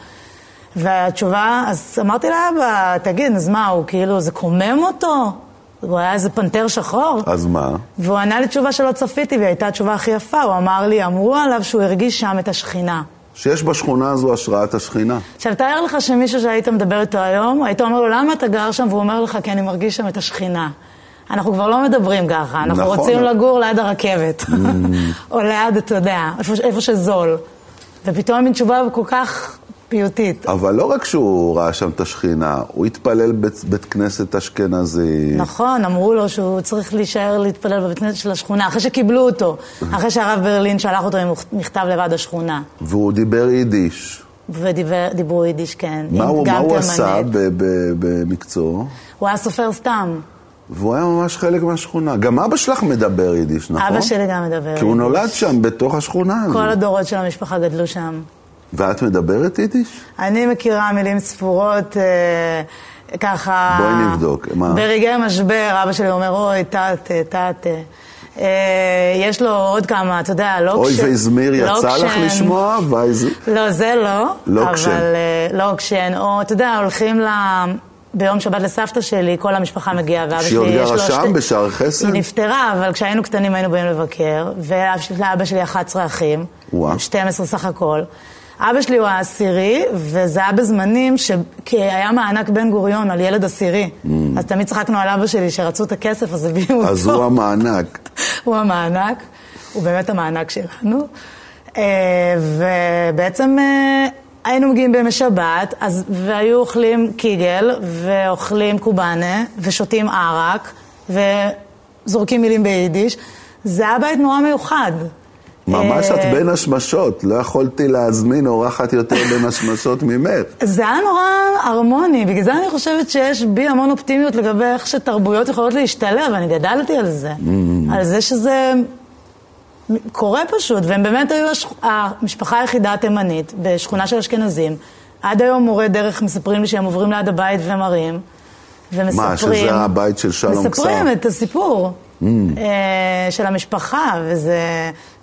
והתשובה, 0.76 1.64
אז 1.66 1.98
אמרתי 2.00 2.26
לאבא, 2.26 2.96
תגיד, 3.02 3.36
אז 3.36 3.48
מה, 3.48 3.66
הוא 3.66 3.84
כאילו, 3.86 4.20
זה 4.20 4.30
קומם 4.30 4.78
אותו? 4.82 5.32
הוא 5.80 5.98
היה 5.98 6.12
איזה 6.12 6.30
פנתר 6.30 6.68
שחור. 6.68 7.20
אז 7.26 7.46
מה? 7.46 7.70
והוא 7.98 8.16
ענה 8.16 8.40
לי 8.40 8.48
תשובה 8.48 8.72
שלא 8.72 8.92
צפיתי, 8.92 9.36
והיא 9.36 9.46
הייתה 9.46 9.66
התשובה 9.66 9.94
הכי 9.94 10.10
יפה. 10.10 10.42
הוא 10.42 10.56
אמר 10.56 10.86
לי, 10.86 11.04
אמרו 11.04 11.34
עליו 11.34 11.64
שהוא 11.64 11.82
הרגיש 11.82 12.20
שם 12.20 12.36
את 12.38 12.48
השכינה. 12.48 13.02
שיש 13.34 13.62
בשכונה 13.62 14.10
הזו 14.10 14.32
השראת 14.32 14.74
השכינה. 14.74 15.18
עכשיו, 15.36 15.54
תאר 15.54 15.82
לך 15.82 15.96
שמישהו 16.00 16.40
שהיית 16.40 16.68
מדבר 16.68 17.00
איתו 17.00 17.18
היום, 17.18 17.62
היית 17.62 17.80
אומר 17.80 18.00
לו, 18.00 18.08
למה 18.08 18.32
אתה 18.32 18.48
גר 18.48 18.70
שם? 18.70 18.86
והוא 18.90 19.00
אומר 19.00 19.20
לך, 19.20 19.38
כי 19.42 19.52
אני 19.52 19.62
מרגיש 19.62 19.96
שם 19.96 20.08
את 20.08 20.16
השכינה. 20.16 20.70
אנחנו 21.30 21.52
כבר 21.52 21.68
לא 21.68 21.82
מדברים 21.82 22.28
ככה, 22.28 22.62
אנחנו 22.62 22.82
נכון. 22.82 22.98
רוצים 22.98 23.22
לגור 23.22 23.60
ליד 23.60 23.78
הרכבת, 23.78 24.44
או 25.30 25.40
ליד, 25.40 25.76
אתה 25.76 25.94
יודע, 25.94 26.30
איפה, 26.38 26.52
איפה 26.62 26.80
שזול. 26.80 27.36
ופתאום 28.04 28.44
מין 28.44 28.52
תשובה 28.52 28.82
כל 28.92 29.04
כך 29.06 29.58
פיוטית. 29.92 30.46
אבל 30.46 30.74
לא 30.74 30.84
רק 30.84 31.04
שהוא 31.04 31.56
ראה 31.56 31.72
שם 31.72 31.90
את 31.90 32.00
השכינה, 32.00 32.62
הוא 32.68 32.86
התפלל 32.86 33.32
בית, 33.32 33.64
בית 33.64 33.84
כנסת 33.84 34.34
אשכנזי. 34.34 35.34
נכון, 35.36 35.84
אמרו 35.84 36.14
לו 36.14 36.28
שהוא 36.28 36.60
צריך 36.60 36.94
להישאר 36.94 37.38
להתפלל 37.38 37.80
בבית 37.80 37.98
כנסת 37.98 38.16
של 38.16 38.30
השכונה, 38.30 38.68
אחרי 38.68 38.80
שקיבלו 38.80 39.20
אותו, 39.20 39.56
אחרי 39.90 40.10
שהרב 40.10 40.40
ברלין 40.42 40.78
שלח 40.78 41.04
אותו 41.04 41.16
עם 41.18 41.28
מכתב 41.52 41.86
לוועד 41.88 42.12
השכונה. 42.12 42.62
והוא 42.80 43.12
דיבר 43.12 43.48
יידיש. 43.48 44.22
ודיברו 44.48 45.44
יידיש, 45.44 45.74
כן. 45.74 46.06
מה 46.10 46.24
הוא, 46.24 46.46
מה 46.46 46.58
הוא. 46.58 46.76
עשה 46.76 47.20
במקצועו? 47.98 48.86
הוא 49.18 49.28
היה 49.28 49.36
סופר 49.36 49.72
סתם. 49.72 50.16
והוא 50.70 50.94
היה 50.94 51.04
ממש 51.04 51.36
חלק 51.36 51.62
מהשכונה. 51.62 52.16
גם 52.16 52.38
אבא 52.38 52.56
שלך 52.56 52.82
מדבר 52.82 53.34
יידיש, 53.34 53.70
נכון? 53.70 53.86
אבא 53.86 54.00
שלי 54.00 54.26
גם 54.30 54.44
מדבר 54.44 54.76
כי 54.76 54.84
הוא 54.84 54.90
יידיש. 54.90 55.02
נולד 55.02 55.30
שם, 55.30 55.62
בתוך 55.62 55.94
השכונה 55.94 56.42
הזו. 56.42 56.52
כל 56.52 56.68
הדורות 56.68 57.06
של 57.06 57.16
המשפחה 57.16 57.58
גדלו 57.58 57.86
שם. 57.86 58.20
ואת 58.72 59.02
מדברת 59.02 59.58
יידיש? 59.58 59.88
אני 60.18 60.46
מכירה 60.46 60.92
מילים 60.92 61.18
ספורות, 61.18 61.96
אה, 61.96 62.62
ככה... 63.20 63.78
בואי 63.78 64.06
נבדוק, 64.06 64.48
מה? 64.54 64.68
ברגעי 64.72 65.16
משבר, 65.26 65.80
אבא 65.82 65.92
שלי 65.92 66.10
אומר, 66.10 66.30
אוי, 66.30 66.64
תת, 66.64 67.10
תת. 67.28 67.66
אה, 68.38 68.46
יש 69.16 69.42
לו 69.42 69.50
עוד 69.50 69.86
כמה, 69.86 70.20
אתה 70.20 70.32
יודע, 70.32 70.60
לא 70.60 70.72
אוי 70.72 70.94
ואזמיר, 71.02 71.66
לא 71.66 71.78
יצא 71.78 71.96
לך 71.96 72.12
לשמוע? 72.20 72.78
לא, 73.46 73.70
זה 73.70 73.94
לא. 74.02 74.34
לא 74.46 74.62
אבל. 74.62 75.14
אה, 75.60 75.76
כשן. 75.76 76.14
או, 76.16 76.40
אתה 76.42 76.52
יודע, 76.52 76.76
הולכים 76.80 77.20
ל... 77.20 77.26
ביום 78.14 78.40
שבת 78.40 78.62
לסבתא 78.62 79.00
שלי, 79.00 79.36
כל 79.38 79.54
המשפחה 79.54 79.92
מגיעה, 79.92 80.24
ואבא 80.24 80.42
שהיא 80.42 80.50
שלי 80.50 80.58
עוד 80.58 80.68
יש 80.68 80.90
לו... 80.90 80.96
גרה 80.96 81.24
שם, 81.24 81.32
בשער 81.32 81.70
חסד? 81.70 82.06
היא 82.06 82.14
נפטרה, 82.14 82.72
אבל 82.72 82.92
כשהיינו 82.92 83.22
קטנים 83.22 83.54
היינו 83.54 83.70
באים 83.70 83.86
לבקר, 83.86 84.52
ולאבא 84.58 85.44
שלי 85.44 85.62
11 85.62 86.06
אחים, 86.06 86.44
וואו. 86.72 86.98
12 86.98 87.46
סך 87.46 87.64
הכל. 87.64 88.02
אבא 88.60 88.82
שלי 88.82 88.98
הוא 88.98 89.06
העשירי, 89.06 89.84
וזה 89.94 90.40
היה 90.40 90.52
בזמנים 90.52 91.14
שהיה 91.18 92.12
מענק 92.12 92.48
בן 92.48 92.70
גוריון 92.70 93.10
על 93.10 93.20
ילד 93.20 93.44
עשירי. 93.44 93.90
אז 94.36 94.44
תמיד 94.44 94.66
צחקנו 94.66 94.98
על 94.98 95.08
אבא 95.08 95.26
שלי 95.26 95.50
שרצו 95.50 95.84
את 95.84 95.92
הכסף, 95.92 96.32
אז 96.32 96.44
הביאו 96.44 96.76
אותו. 96.76 96.88
Mm. 96.88 96.90
אז 96.90 97.06
הוא 97.06 97.24
המענק. 97.24 98.10
הוא 98.44 98.56
המענק, 98.56 99.22
הוא 99.72 99.82
באמת 99.82 100.10
המענק 100.10 100.50
שלנו. 100.50 101.06
אה, 101.76 101.82
ובעצם 102.38 103.56
אה, 103.58 104.06
היינו 104.44 104.68
מגיעים 104.68 104.92
בימי 104.92 105.12
שבת, 105.12 105.74
אז, 105.80 106.04
והיו 106.08 106.58
אוכלים 106.58 107.12
קיגל, 107.16 107.76
ואוכלים 107.82 108.78
קובאנה, 108.78 109.44
ושותים 109.58 110.08
ערק, 110.08 110.72
וזורקים 111.10 112.42
מילים 112.42 112.62
ביידיש. 112.62 113.16
זה 113.64 113.88
היה 113.88 113.98
בית 113.98 114.18
נורא 114.18 114.40
מיוחד. 114.40 114.92
ממש 115.72 116.10
אה, 116.10 116.14
את 116.14 116.34
בין 116.34 116.48
השמשות, 116.48 117.24
לא 117.24 117.34
יכולתי 117.34 117.88
להזמין 117.88 118.46
אורחת 118.46 118.92
יותר 118.92 119.16
בין 119.30 119.44
השמשות 119.44 120.02
ממך. 120.02 120.46
זה 120.62 120.88
היה 120.88 120.98
נורא 121.04 121.22
הרמוני, 121.64 122.24
בגלל 122.24 122.44
זה 122.44 122.52
אני 122.52 122.70
חושבת 122.70 123.10
שיש 123.10 123.42
בי 123.42 123.68
המון 123.68 123.90
אופטימיות 123.90 124.34
לגבי 124.34 124.64
איך 124.64 124.86
שתרבויות 124.86 125.48
יכולות 125.48 125.74
להשתלב, 125.74 126.32
אני 126.34 126.58
גדלתי 126.58 126.96
על 126.96 127.10
זה. 127.10 127.32
על 127.92 128.04
זה 128.04 128.20
שזה 128.20 128.72
קורה 130.12 130.42
פשוט, 130.58 130.82
והם 130.86 131.02
באמת 131.02 131.30
היו 131.32 131.48
השכ... 131.48 131.72
המשפחה 131.82 132.60
היחידה 132.60 132.92
התימנית 132.92 133.52
בשכונה 133.62 134.06
של 134.06 134.16
אשכנזים. 134.16 134.76
עד 135.22 135.42
היום 135.42 135.62
מורי 135.62 135.88
דרך 135.88 136.22
מספרים 136.22 136.60
לי 136.60 136.66
שהם 136.66 136.84
עוברים 136.84 137.12
ליד 137.12 137.28
הבית 137.28 137.60
ומראים, 137.64 138.20
ומספרים... 138.92 139.30
מה, 139.30 139.36
שזה 139.36 139.74
הבית 139.74 140.18
של 140.18 140.32
שלום 140.32 140.54
כסר? 140.54 140.68
מספרים 140.68 141.12
את 141.12 141.26
הסיפור 141.26 141.92
Mm. 142.22 142.58
אה, 142.58 143.30
של 143.30 143.46
המשפחה, 143.46 144.12
וזו 144.24 144.50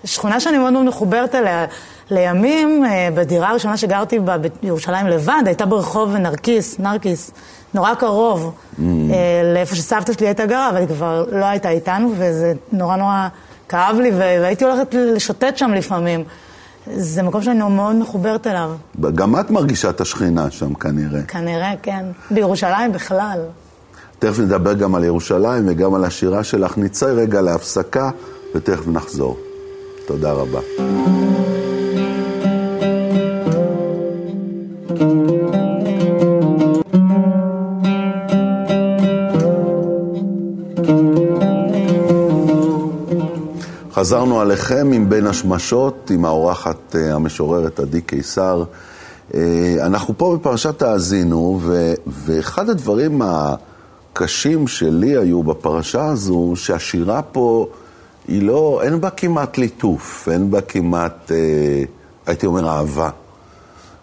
שכונה 0.05 0.39
שאני 0.39 0.57
מאוד 0.57 0.73
מאוד 0.73 0.85
מחוברת 0.85 1.35
אליה. 1.35 1.65
לימים, 2.11 2.85
אה, 2.85 3.09
בדירה 3.15 3.49
הראשונה 3.49 3.77
שגרתי 3.77 4.19
בה 4.19 4.35
בירושלים 4.63 5.07
לבד, 5.07 5.43
הייתה 5.45 5.65
ברחוב 5.65 6.15
נרקיס, 6.15 6.79
נרקיס, 6.79 7.31
נורא 7.73 7.93
קרוב 7.93 8.51
Mm. 8.73 8.81
אה, 8.81 9.53
לאיפה 9.53 9.75
שסבתא 9.75 10.13
שלי 10.13 10.27
הייתה 10.27 10.45
גרה, 10.45 10.69
אבל 10.69 10.77
היא 10.77 10.87
כבר 10.87 11.25
לא 11.31 11.45
הייתה 11.45 11.69
איתנו, 11.69 12.11
וזה 12.17 12.53
נורא 12.71 12.95
נורא 12.95 13.27
כאב 13.69 13.95
לי, 13.99 14.11
והייתי 14.11 14.63
הולכת 14.65 14.93
לשוטט 14.93 15.57
שם 15.57 15.71
לפעמים. 15.73 16.23
זה 16.93 17.23
מקום 17.23 17.41
שאני 17.41 17.59
מאוד 17.69 17.95
מחוברת 17.95 18.47
אליו, 18.47 18.71
גם 19.15 19.39
את 19.39 19.51
מרגישה 19.51 19.89
את 19.89 20.01
השכינה 20.01 20.51
שם 20.51 20.73
כנראה. 20.73 21.21
כנראה, 21.21 21.73
כן. 21.81 22.05
בירושלים 22.31 22.91
בכלל. 22.91 23.39
תכף 24.19 24.39
נדבר 24.39 24.73
גם 24.73 24.95
על 24.95 25.03
ירושלים 25.03 25.63
וגם 25.67 25.95
על 25.95 26.03
השירה 26.03 26.43
שלך. 26.43 26.77
נצא 26.77 27.05
רגע 27.05 27.41
להפסקה 27.41 28.09
ותכף 28.55 28.87
נחזור. 28.87 29.37
תודה 30.05 30.31
רבה. 30.31 30.59
חזרנו 43.91 44.41
עליכם 44.41 44.91
עם 44.93 45.09
בין 45.09 45.27
השמשות, 45.27 46.11
עם 46.13 46.25
האורחת 46.25 46.95
אה, 46.95 47.15
המשוררת 47.15 47.79
עדי 47.79 48.01
קיסר. 48.01 48.63
אה, 49.33 49.75
אנחנו 49.81 50.17
פה 50.17 50.37
בפרשת 50.39 50.81
האזינו, 50.81 51.59
ואחד 52.07 52.69
הדברים 52.69 53.21
הקשים 54.21 54.67
שלי 54.67 55.17
היו 55.17 55.43
בפרשה 55.43 56.05
הזו, 56.05 56.53
שהשירה 56.55 57.21
פה 57.21 57.67
היא 58.27 58.41
לא, 58.41 58.81
אין 58.83 59.01
בה 59.01 59.09
כמעט 59.09 59.57
ליטוף, 59.57 60.29
אין 60.31 60.51
בה 60.51 60.61
כמעט, 60.61 61.31
אה, 61.31 61.83
הייתי 62.25 62.45
אומר, 62.45 62.69
אהבה. 62.69 63.09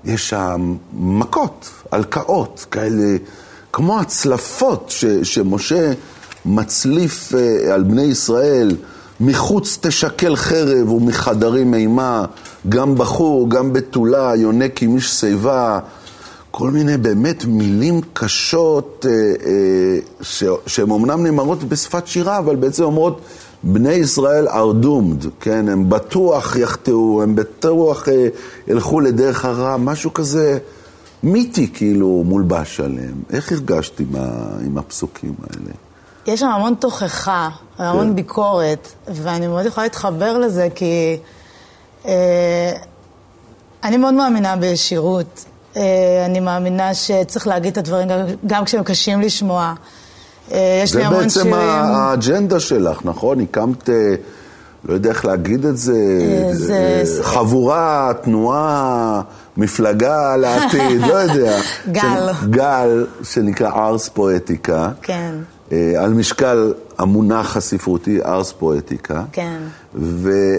יש 0.04 0.28
שם 0.28 0.76
מכות, 0.92 1.70
הלקאות, 1.92 2.66
כאלה, 2.70 3.16
כמו 3.72 4.00
הצלפות 4.00 4.86
ש, 4.88 5.04
שמשה 5.04 5.92
מצליף 6.46 7.34
אה, 7.34 7.74
על 7.74 7.82
בני 7.82 8.02
ישראל, 8.02 8.76
מחוץ 9.20 9.78
תשקל 9.80 10.36
חרב 10.36 10.92
ומחדרים 10.92 11.74
אימה, 11.74 12.24
גם 12.68 12.94
בחור, 12.94 13.50
גם 13.50 13.72
בתולה, 13.72 14.32
יונק 14.36 14.82
עם 14.82 14.96
איש 14.96 15.08
שיבה, 15.20 15.78
כל 16.58 16.70
מיני 16.70 16.96
באמת 16.96 17.44
מילים 17.44 18.00
קשות, 18.12 19.06
אה, 19.08 19.12
אה, 19.46 19.98
ש, 20.22 20.44
שהן 20.66 20.90
אומנם 20.90 21.22
נאמרות 21.22 21.64
בשפת 21.64 22.06
שירה, 22.06 22.38
אבל 22.38 22.56
בעצם 22.56 22.82
אומרות, 22.84 23.20
בני 23.62 23.92
ישראל 23.92 24.48
are 24.48 24.84
doomed, 24.84 25.26
כן, 25.40 25.68
הם 25.68 25.90
בטוח 25.90 26.56
יחטאו, 26.56 27.22
הם 27.22 27.34
בטוח 27.34 28.08
אה, 28.08 28.28
ילכו 28.68 29.00
לדרך 29.00 29.44
הרע, 29.44 29.76
משהו 29.76 30.14
כזה 30.14 30.58
מיתי 31.22 31.72
כאילו 31.72 32.22
מולבש 32.26 32.80
עליהם. 32.80 33.22
איך 33.32 33.52
הרגשת 33.52 34.00
עם, 34.00 34.16
ה, 34.18 34.46
עם 34.66 34.78
הפסוקים 34.78 35.34
האלה? 35.42 35.72
יש 36.26 36.40
שם 36.40 36.48
המון 36.48 36.74
תוכחה, 36.74 37.48
המון 37.78 38.06
כן. 38.06 38.14
ביקורת, 38.14 38.88
ואני 39.08 39.46
מאוד 39.46 39.66
יכולה 39.66 39.86
להתחבר 39.86 40.38
לזה, 40.38 40.68
כי 40.74 41.16
אה, 42.06 42.72
אני 43.84 43.96
מאוד 43.96 44.14
מאמינה 44.14 44.56
בישירות. 44.56 45.44
אה, 45.76 45.82
אני 46.26 46.40
מאמינה 46.40 46.94
שצריך 46.94 47.46
להגיד 47.46 47.72
את 47.72 47.78
הדברים 47.78 48.08
גם, 48.46 48.64
כשהם 48.64 48.82
קשים 48.84 49.20
לשמוע. 49.20 49.74
אה, 50.52 50.80
יש 50.84 50.92
זה 50.92 50.98
לי 50.98 51.04
המון 51.04 51.20
בעצם 51.22 51.40
שירים... 51.40 51.54
האג'נדה 51.54 52.60
שלך, 52.60 53.00
נכון? 53.04 53.40
הקמת, 53.40 53.90
אה, 53.90 54.14
לא 54.84 54.94
יודע 54.94 55.10
איך 55.10 55.24
להגיד 55.24 55.64
את 55.66 55.76
זה, 55.76 55.94
זה- 56.52 57.22
חבורה, 57.22 58.12
תנועה, 58.22 59.20
מפלגה 59.56 60.36
לעתיד, 60.36 61.00
לא 61.00 61.14
יודע. 61.14 61.58
גל. 61.92 62.00
של- 62.40 62.50
גל, 62.50 63.06
שנקרא 63.22 63.70
ארס 63.88 64.08
פואטיקה. 64.08 64.88
כן, 65.02 65.34
על 65.72 66.14
משקל 66.14 66.72
המונח 66.98 67.56
הספרותי 67.56 68.22
ארס 68.22 68.52
פואטיקה. 68.52 69.24
כן. 69.32 69.58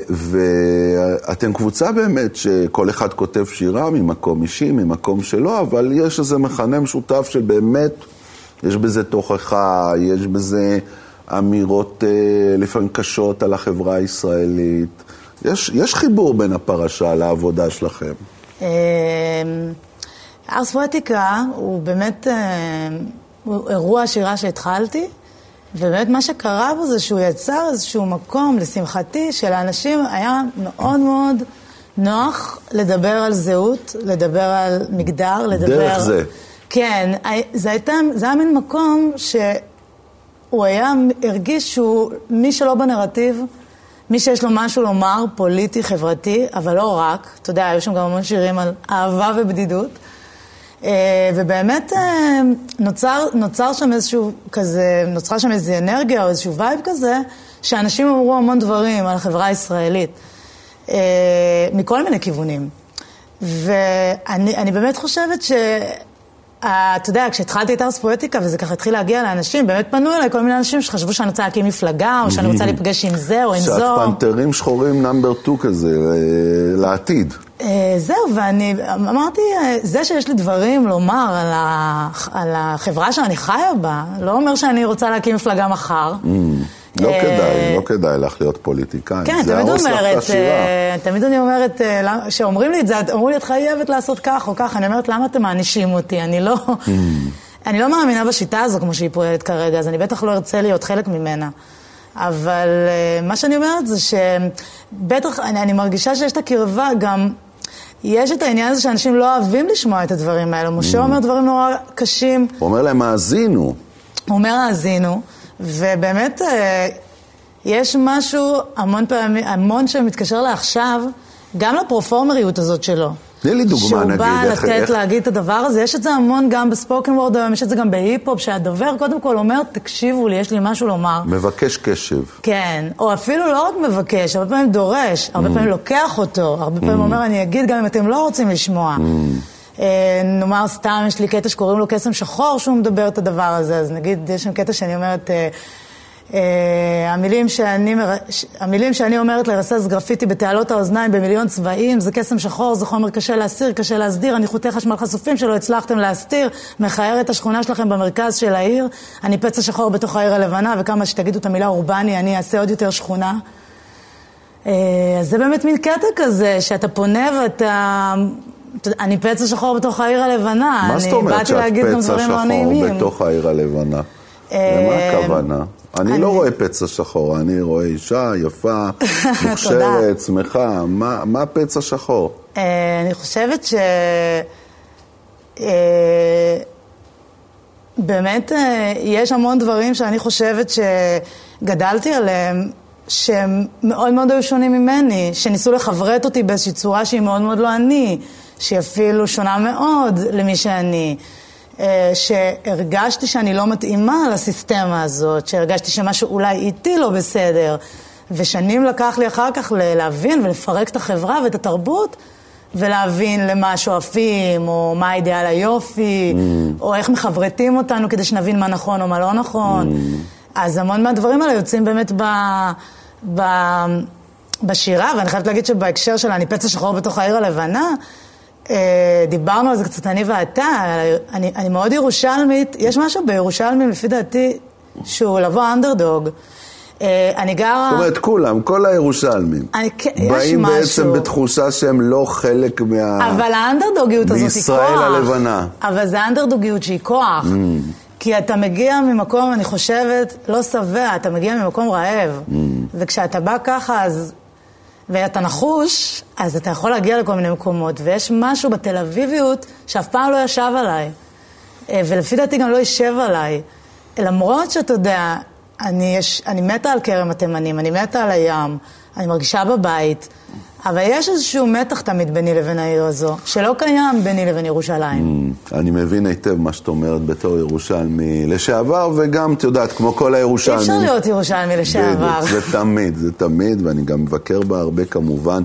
ואתם 0.10 1.54
קבוצה 1.54 1.92
באמת 1.92 2.36
שכל 2.36 2.90
אחד 2.90 3.14
כותב 3.14 3.46
שירה 3.46 3.90
ממקום 3.90 4.42
אישי, 4.42 4.72
ממקום 4.72 5.24
שלו, 5.24 5.60
אבל 5.60 5.92
יש 5.96 6.20
איזה 6.20 6.38
מכנה 6.38 6.80
משותף 6.80 7.28
של 7.30 7.42
באמת, 7.42 7.94
יש 8.64 8.78
בזה 8.78 9.04
תוכחה, 9.04 9.94
יש 9.98 10.28
בזה 10.28 10.80
אמירות 11.38 12.04
אה, 12.08 12.58
לפעמים 12.58 12.90
קשות 12.90 13.44
על 13.44 13.54
החברה 13.54 13.96
הישראלית. 13.96 15.04
יש, 15.46 15.72
יש 15.74 15.96
חיבור 15.96 16.34
בין 16.34 16.54
הפרשה 16.54 17.16
לעבודה 17.16 17.70
שלכם. 17.70 18.14
אה, 18.62 18.68
ארס 20.52 20.72
פואטיקה 20.72 21.44
הוא 21.56 21.82
באמת 21.82 22.28
אה, 22.28 22.90
אירוע 23.70 24.08
שירה 24.08 24.38
שהתחלתי, 24.38 25.08
ובאמת 25.76 26.10
מה 26.10 26.22
שקרה 26.22 26.74
בו 26.78 26.88
זה 26.88 27.00
שהוא 27.00 27.20
יצר 27.20 27.70
איזשהו 27.72 28.06
מקום, 28.06 28.58
לשמחתי, 28.58 29.32
שלאנשים 29.32 30.06
היה 30.12 30.42
מאוד 30.58 31.00
מאוד 31.00 31.44
נוח 31.98 32.60
לדבר 32.72 33.08
על 33.08 33.34
זהות, 33.34 33.96
לדבר 34.04 34.42
על 34.42 34.82
מגדר, 34.90 35.48
לדבר... 35.48 35.68
דרך 35.68 36.00
זה. 36.00 36.24
כן, 36.70 37.12
זה, 37.54 37.72
הייתה, 37.72 37.94
זה 38.14 38.26
היה 38.26 38.36
מין 38.36 38.58
מקום 38.58 39.12
ש... 39.16 39.36
הוא 40.50 40.66
היה, 40.66 40.94
הרגיש 41.24 41.74
שהוא, 41.74 42.12
מי 42.30 42.52
שלא 42.52 42.76
בנרטיב, 42.76 43.42
מי 44.10 44.20
שיש 44.20 44.44
לו 44.44 44.50
משהו 44.52 44.82
לומר, 44.82 45.26
פוליטי, 45.36 45.84
חברתי, 45.84 46.46
אבל 46.54 46.76
לא 46.76 46.98
רק, 47.00 47.28
אתה 47.42 47.50
יודע, 47.50 47.70
היו 47.70 47.82
שם 47.82 47.94
גם 47.94 48.06
המון 48.06 48.24
שירים 48.24 48.60
על 48.60 48.74
אהבה 48.92 49.32
ובדידות. 49.38 49.90
אה, 50.84 51.32
ובאמת 51.36 51.94
אה, 51.96 52.42
נוצר, 52.80 53.26
נוצר 53.34 53.74
שם 53.74 53.94
איזשהו 53.94 54.32
כזה, 54.52 55.04
נוצרה 55.08 55.40
שם 55.40 55.52
איזו 55.52 55.74
אנרגיה 55.78 56.24
או 56.24 56.30
איזשהו 56.30 56.56
וייב 56.56 56.80
כזה, 56.84 57.18
שאנשים 57.62 58.08
אמרו 58.08 58.36
המון 58.36 58.60
דברים 58.60 59.06
על 59.06 59.16
החברה 59.16 59.46
הישראלית, 59.46 60.10
אה, 60.90 60.98
מכל 61.74 62.04
מיני 62.04 62.20
כיוונים. 62.20 62.70
ואני 63.42 64.72
באמת 64.74 64.98
חושבת 64.98 65.42
ש... 65.42 65.52
אתה 66.60 67.10
יודע, 67.10 67.28
כשהתחלתי 67.32 67.74
את 67.74 67.82
ארס 67.82 67.98
פואטיקה 67.98 68.40
וזה 68.44 68.58
ככה 68.58 68.74
התחיל 68.74 68.94
להגיע 68.94 69.24
לאנשים, 69.24 69.68
באמת 69.68 69.88
פנו 69.92 70.16
אליי 70.16 70.30
כל 70.30 70.42
מיני 70.42 70.58
אנשים 70.58 70.82
שחשבו 70.82 71.14
שאני 71.14 71.30
רוצה 71.30 71.44
להקים 71.44 71.66
מפלגה, 71.66 72.22
או 72.26 72.32
שאני 72.32 72.48
רוצה 72.48 72.66
להיפגש 72.66 73.06
עם 73.06 73.16
זה 73.16 73.46
או 73.46 73.54
עם 73.54 73.60
זו. 73.60 73.78
שאת 73.78 74.06
פנתרים 74.06 74.54
שחורים 74.54 75.02
number 75.02 75.34
2 75.42 75.58
כזה, 75.58 75.98
לעתיד. 76.78 77.34
אה, 77.62 77.96
זהו, 77.98 78.36
ואני 78.36 78.76
אמרתי, 78.94 79.42
אה, 79.62 79.78
זה 79.82 80.04
שיש 80.04 80.28
לי 80.28 80.34
דברים 80.34 80.88
לומר 80.88 81.28
על, 81.30 81.52
ה, 81.54 82.10
על 82.32 82.54
החברה 82.56 83.12
שאני 83.12 83.38
חיה 83.38 83.74
בה, 83.82 84.04
לא 84.20 84.32
אומר 84.32 84.56
שאני 84.56 84.86
רוצה 84.86 85.10
להקים 85.10 85.36
מפלגה 85.36 85.68
מחר. 85.68 86.14
Mm. 86.24 86.28
לא 87.02 87.10
אה, 87.10 87.22
כדאי, 87.22 87.76
לא 87.76 87.82
כדאי 87.82 88.18
לך 88.18 88.36
להיות 88.40 88.58
פוליטיקאי. 88.62 89.26
כן, 89.26 89.42
תמיד 89.44 89.70
אומרת, 89.70 90.24
תמיד 91.04 91.24
אני 91.24 91.40
אומרת, 91.40 91.82
כשאומרים 92.28 92.72
לי 92.72 92.80
את 92.80 92.88
זה, 92.88 92.96
אמרו 93.14 93.30
לי, 93.30 93.38
את 93.38 93.44
חייבת 93.44 93.90
לעשות 93.90 94.20
כך 94.20 94.48
או 94.48 94.54
כך, 94.56 94.76
אני 94.76 94.88
אומרת, 94.88 95.08
למה 95.08 95.26
אתם 95.26 95.42
מענישים 95.42 95.94
אותי? 95.94 96.22
אני 96.22 96.40
לא... 96.40 96.56
Mm. 96.56 96.90
אני 97.68 97.80
לא 97.80 97.92
מאמינה 97.92 98.26
בשיטה 98.26 98.60
הזו 98.60 98.80
כמו 98.80 98.94
שהיא 98.94 99.10
פועלת 99.14 99.44
כרגע, 99.44 99.80
אז 99.80 99.88
אני 99.88 99.98
בטח 99.98 100.24
לא 100.24 100.32
ארצה 100.32 100.62
להיות 100.62 100.84
חלק 100.84 101.08
ממנה. 101.08 101.50
אבל 102.16 102.68
מה 103.24 103.36
שאני 103.36 103.56
אומרת 103.56 103.88
זה 103.88 103.96
שבטח, 104.00 105.40
אני, 105.40 105.62
אני 105.62 105.74
מרגישה 105.74 106.16
שיש 106.16 106.32
את 106.32 106.38
הקרבה 106.38 106.90
גם... 107.00 107.30
יש 108.04 108.32
את 108.32 108.42
העניין 108.42 108.72
הזה 108.72 108.82
שאנשים 108.82 109.16
לא 109.16 109.36
אוהבים 109.36 109.68
לשמוע 109.68 110.04
את 110.04 110.12
הדברים 110.12 110.54
האלה. 110.54 110.70
משה 110.70 110.98
mm. 110.98 111.02
אומר 111.02 111.20
דברים 111.20 111.46
נורא 111.46 111.76
קשים. 111.96 112.48
הוא 112.60 112.70
אומר 112.70 112.82
להם, 112.82 113.02
האזינו. 113.02 113.62
הוא 113.62 113.76
אומר, 114.38 114.54
האזינו. 114.54 115.22
ובאמת, 115.60 116.42
אה, 116.42 116.88
יש 117.66 117.96
משהו 118.00 118.58
המון 118.76 119.06
פעמים, 119.06 119.48
המון 119.48 119.88
שמתקשר 119.88 120.42
לעכשיו, 120.42 121.02
גם 121.58 121.76
לפרופורמריות 121.76 122.60
הזאת 122.60 122.84
שלו. 122.84 123.12
תני 123.42 123.56
לי 123.56 123.66
דוגמה, 123.66 124.04
נגיד. 124.04 124.18
שהוא 124.18 124.18
בא 124.18 124.44
לתת, 124.52 124.70
איך... 124.70 124.90
להגיד 124.90 125.22
את 125.22 125.28
הדבר 125.28 125.54
הזה. 125.54 125.82
יש 125.82 125.96
את 125.96 126.04
זה 126.04 126.10
המון 126.10 126.48
גם 126.52 126.70
בספוקן 126.70 127.12
וורד 127.12 127.38
היום, 127.38 127.54
יש 127.54 127.64
את 127.64 127.70
זה 127.70 127.76
גם 127.76 127.92
בהיפ-הופ, 127.92 128.40
שהדובר 128.40 128.98
קודם 128.98 129.22
כל 129.22 129.38
אומר, 129.38 129.62
תקשיבו 129.72 130.28
לי, 130.28 130.36
יש 130.36 130.52
לי 130.52 130.58
משהו 130.62 130.88
לומר. 130.88 131.22
מבקש 131.26 131.78
קשב. 131.78 132.22
כן, 132.44 132.86
או 133.00 133.14
אפילו 133.14 133.48
לא 133.52 133.68
רק 133.68 133.74
מבקש, 133.90 134.36
הרבה 134.36 134.50
פעמים 134.50 134.72
דורש, 134.72 135.32
הרבה 135.34 135.50
mm. 135.50 135.54
פעמים 135.54 135.70
לוקח 135.70 136.18
אותו, 136.18 136.58
הרבה 136.60 136.80
פעמים 136.80 137.00
mm. 137.00 137.04
אומר, 137.04 137.26
אני 137.26 137.44
אגיד 137.44 137.68
גם 137.68 137.80
אם 137.80 137.86
אתם 137.86 138.08
לא 138.08 138.24
רוצים 138.24 138.50
לשמוע. 138.50 138.96
Mm. 138.98 139.82
אה, 139.82 140.22
נאמר 140.24 140.68
סתם, 140.68 141.04
יש 141.08 141.20
לי 141.20 141.28
קטע 141.28 141.50
שקוראים 141.50 141.80
לו 141.80 141.88
קסם 141.88 142.14
שחור, 142.14 142.60
שהוא 142.60 142.78
מדבר 142.78 143.08
את 143.08 143.18
הדבר 143.18 143.42
הזה, 143.42 143.78
אז 143.78 143.92
נגיד, 143.92 144.30
יש 144.30 144.44
שם 144.44 144.54
קטע 144.54 144.74
שאני 144.74 144.96
אומרת, 144.96 145.30
אה, 145.32 145.48
אה, 146.34 147.14
המילים 147.14 147.50
שאני, 147.50 147.96
המילים 148.60 148.94
שאני 148.94 149.20
אומרת 149.20 149.48
לרסס 149.48 149.88
גרפיטי 149.88 150.26
בתעלות 150.26 150.72
האוזניים 150.72 151.12
במיליון 151.12 151.48
צבעים, 151.48 152.00
זה 152.00 152.12
קסם 152.12 152.40
שחור, 152.40 152.76
זה 152.76 152.86
חומר 152.86 153.10
קשה 153.10 153.36
להסיר, 153.36 153.72
קשה 153.72 153.98
להסדיר, 153.98 154.36
אני 154.36 154.48
חוטי 154.48 154.72
חשמל 154.72 154.98
חשופים 154.98 155.38
שלא 155.38 155.56
הצלחתם 155.56 155.98
להסתיר, 155.98 156.50
מכער 156.80 157.22
את 157.22 157.30
השכונה 157.30 157.64
שלכם 157.64 157.90
במרכז 157.90 158.36
של 158.36 158.56
העיר, 158.56 158.88
אני 159.24 159.38
פצע 159.38 159.62
שחור 159.62 159.90
בתוך 159.90 160.16
העיר 160.16 160.34
הלבנה, 160.34 160.76
וכמה 160.80 161.06
שתגידו 161.06 161.40
את 161.40 161.46
המילה 161.46 161.68
אורבני, 161.68 162.20
אני 162.20 162.38
אעשה 162.38 162.60
עוד 162.60 162.70
יותר 162.70 162.90
שכונה. 162.90 163.34
אז 164.66 164.72
זה 165.22 165.38
באמת 165.38 165.66
מין 165.66 165.78
קטע 165.78 166.08
כזה, 166.16 166.62
שאתה 166.62 166.88
פונה 166.88 167.30
ואתה 167.42 168.14
אני 169.00 169.18
פצע 169.18 169.48
שחור 169.48 169.76
בתוך 169.76 170.00
העיר 170.00 170.24
הלבנה. 170.24 170.86
מה 170.88 171.00
זאת 171.00 171.14
אומרת 171.14 171.48
שאת 171.48 171.74
פצע 171.96 172.20
שחור 172.20 172.96
בתוך 172.96 173.22
העיר 173.22 173.48
הלבנה? 173.48 174.02
אה, 174.52 174.82
למה 174.82 175.20
הכוונה? 175.20 175.64
אני 176.00 176.18
לא 176.18 176.30
רואה 176.30 176.52
פצע 176.52 176.88
שחור, 176.88 177.40
אני 177.40 177.62
רואה 177.62 177.86
אישה 177.86 178.32
יפה, 178.46 178.90
מוכשרת, 179.50 180.20
שמחה. 180.22 180.84
מה 181.26 181.46
פצע 181.46 181.82
שחור? 181.82 182.34
אה, 182.58 183.02
אני 183.06 183.14
חושבת 183.14 183.64
ש... 183.64 183.74
אה, 185.60 186.58
באמת, 187.98 188.52
יש 189.04 189.32
המון 189.32 189.60
דברים 189.60 189.94
שאני 189.94 190.20
חושבת 190.20 190.72
שגדלתי 191.62 192.14
עליהם, 192.14 192.70
שהם 193.08 193.66
מאוד 193.84 194.14
מאוד 194.14 194.32
היו 194.32 194.44
שונים 194.44 194.74
ממני, 194.74 195.32
שניסו 195.34 195.72
לחברת 195.72 196.26
אותי 196.26 196.44
באיזושהי 196.44 196.72
צורה 196.72 197.06
שהיא 197.06 197.22
מאוד 197.22 197.42
מאוד 197.42 197.60
לא 197.60 197.76
אני. 197.76 198.20
שהיא 198.60 198.80
אפילו 198.80 199.28
שונה 199.28 199.58
מאוד 199.58 200.20
למי 200.32 200.56
שאני. 200.56 201.18
אה, 201.80 202.12
שהרגשתי 202.14 203.28
שאני 203.28 203.54
לא 203.54 203.68
מתאימה 203.68 204.18
לסיסטמה 204.34 205.04
הזאת, 205.04 205.48
שהרגשתי 205.48 205.92
שמשהו 205.92 206.30
אולי 206.30 206.56
איתי 206.56 206.98
לא 206.98 207.10
בסדר. 207.10 207.76
ושנים 208.32 208.86
לקח 208.86 209.18
לי 209.18 209.28
אחר 209.28 209.50
כך 209.54 209.72
להבין 209.76 210.46
ולפרק 210.46 210.90
את 210.90 210.96
החברה 210.96 211.40
ואת 211.44 211.56
התרבות 211.56 212.16
ולהבין 212.76 213.48
למה 213.48 213.78
שואפים, 213.78 214.68
או 214.68 214.96
מה 214.98 215.14
אידיאל 215.14 215.46
היופי, 215.46 216.34
mm. 216.36 216.82
או 216.82 216.96
איך 216.96 217.10
מחברתים 217.10 217.78
אותנו 217.78 218.10
כדי 218.10 218.24
שנבין 218.24 218.60
מה 218.60 218.68
נכון 218.68 219.02
או 219.02 219.08
מה 219.08 219.20
לא 219.20 219.34
נכון. 219.34 219.92
Mm. 219.92 220.18
אז 220.56 220.78
המון 220.78 221.04
מהדברים 221.04 221.42
האלה 221.42 221.54
יוצאים 221.54 221.86
באמת 221.86 222.12
ב... 222.12 222.24
ב... 223.36 223.42
בשירה, 224.64 225.14
ואני 225.18 225.30
חייבת 225.30 225.48
להגיד 225.48 225.66
שבהקשר 225.66 226.18
של 226.18 226.32
אני 226.32 226.46
פצע 226.46 226.70
שחור 226.70 226.94
בתוך 226.94 227.18
העיר 227.18 227.38
הלבנה, 227.38 227.90
דיברנו 229.30 229.70
על 229.70 229.76
זה 229.76 229.84
קצת 229.84 230.08
אני 230.08 230.24
ואתה, 230.24 230.66
אני, 231.34 231.52
אני 231.56 231.70
מאוד 231.70 231.94
ירושלמית, 231.94 232.76
יש 232.80 232.98
משהו 232.98 233.26
בירושלמים 233.26 233.90
לפי 233.90 234.08
דעתי 234.08 234.58
שהוא 235.04 235.40
לבוא 235.40 235.74
אנדרדוג. 235.74 236.30
אה, 237.02 237.32
אני 237.38 237.54
גרה... 237.54 237.90
זאת 237.92 238.00
אומרת, 238.00 238.18
כולם, 238.18 238.62
כל 238.62 238.86
הירושלמים. 238.86 239.66
אני, 239.76 239.90
באים 240.30 240.62
משהו. 240.62 240.76
בעצם 240.76 241.14
בתחושה 241.14 241.72
שהם 241.72 242.02
לא 242.02 242.26
חלק 242.28 242.82
מה... 242.82 243.32
אבל 243.32 243.52
האנדרדוגיות 243.54 244.32
הזאת 244.32 244.38
היא 244.38 244.50
כוח. 244.50 244.56
מישראל 244.56 244.98
הלבנה. 245.04 245.68
אבל 245.82 246.08
זה 246.08 246.22
האנדרדוגיות 246.22 246.84
שהיא 246.84 247.00
כוח. 247.04 247.46
Mm. 247.46 247.92
כי 248.20 248.38
אתה 248.38 248.56
מגיע 248.56 249.02
ממקום, 249.02 249.54
אני 249.54 249.64
חושבת, 249.64 250.38
לא 250.48 250.64
שבע, 250.64 251.16
אתה 251.16 251.30
מגיע 251.30 251.56
ממקום 251.56 251.90
רעב. 251.90 252.42
Mm. 252.50 252.54
וכשאתה 252.94 253.40
בא 253.40 253.58
ככה, 253.64 254.04
אז 254.06 254.34
ואתה 255.10 255.40
נחוש, 255.40 256.24
אז 256.38 256.56
אתה 256.56 256.70
יכול 256.70 256.92
להגיע 256.92 257.20
לכל 257.20 257.36
מיני 257.36 257.50
מקומות, 257.50 258.02
ויש 258.04 258.32
משהו 258.34 258.70
בתל 258.70 258.98
אביביות 258.98 259.66
שאף 259.88 260.08
פעם 260.08 260.32
לא 260.32 260.38
ישב 260.38 260.72
עליי, 260.78 261.12
אה, 261.90 262.02
ולפי 262.06 262.36
דעתי 262.36 262.58
גם 262.58 262.70
לא 262.70 262.78
יישב 262.78 263.14
עליי. 263.22 263.62
למרות 264.18 264.72
שאתה 264.72 264.94
יודע, 264.94 265.36
אני, 265.82 266.16
יש, 266.18 266.42
אני 266.48 266.62
מתה 266.62 266.92
על 266.92 267.00
כרם 267.00 267.32
התימנים, 267.32 267.80
אני 267.80 267.92
מתה 267.92 268.24
על 268.24 268.32
הים, 268.32 268.78
אני 269.18 269.28
מרגישה 269.28 269.66
בבית, 269.66 270.28
אבל 270.90 271.02
יש 271.04 271.30
איזשהו 271.30 271.68
מתח 271.68 272.02
תמיד 272.02 272.34
ביני 272.34 272.54
לבין 272.54 272.80
העיר 272.80 273.04
הזו, 273.04 273.38
שלא 273.46 273.76
קיים 273.78 274.24
ביני 274.24 274.46
לבין 274.46 274.66
ירושלים. 274.66 275.54
Mm, 275.72 275.76
אני 275.76 275.92
מבין 275.92 276.26
היטב 276.26 276.56
מה 276.56 276.74
שאת 276.74 276.88
אומרת 276.88 277.26
בתור 277.26 277.58
ירושלמי 277.58 278.46
לשעבר, 278.46 279.12
וגם, 279.16 279.54
את 279.54 279.64
יודעת, 279.64 279.92
כמו 279.92 280.16
כל 280.16 280.36
הירושלמים. 280.36 280.80
אי 280.80 280.86
אפשר 280.86 281.00
להיות 281.00 281.26
ירושלמי 281.26 281.78
לשעבר. 281.78 282.42
זה 282.42 282.72
תמיד, 282.72 283.18
זה 283.18 283.32
תמיד, 283.32 283.86
ואני 283.86 284.02
גם 284.02 284.22
מבקר 284.22 284.60
בה 284.62 284.80
הרבה 284.80 285.06
כמובן. 285.06 285.64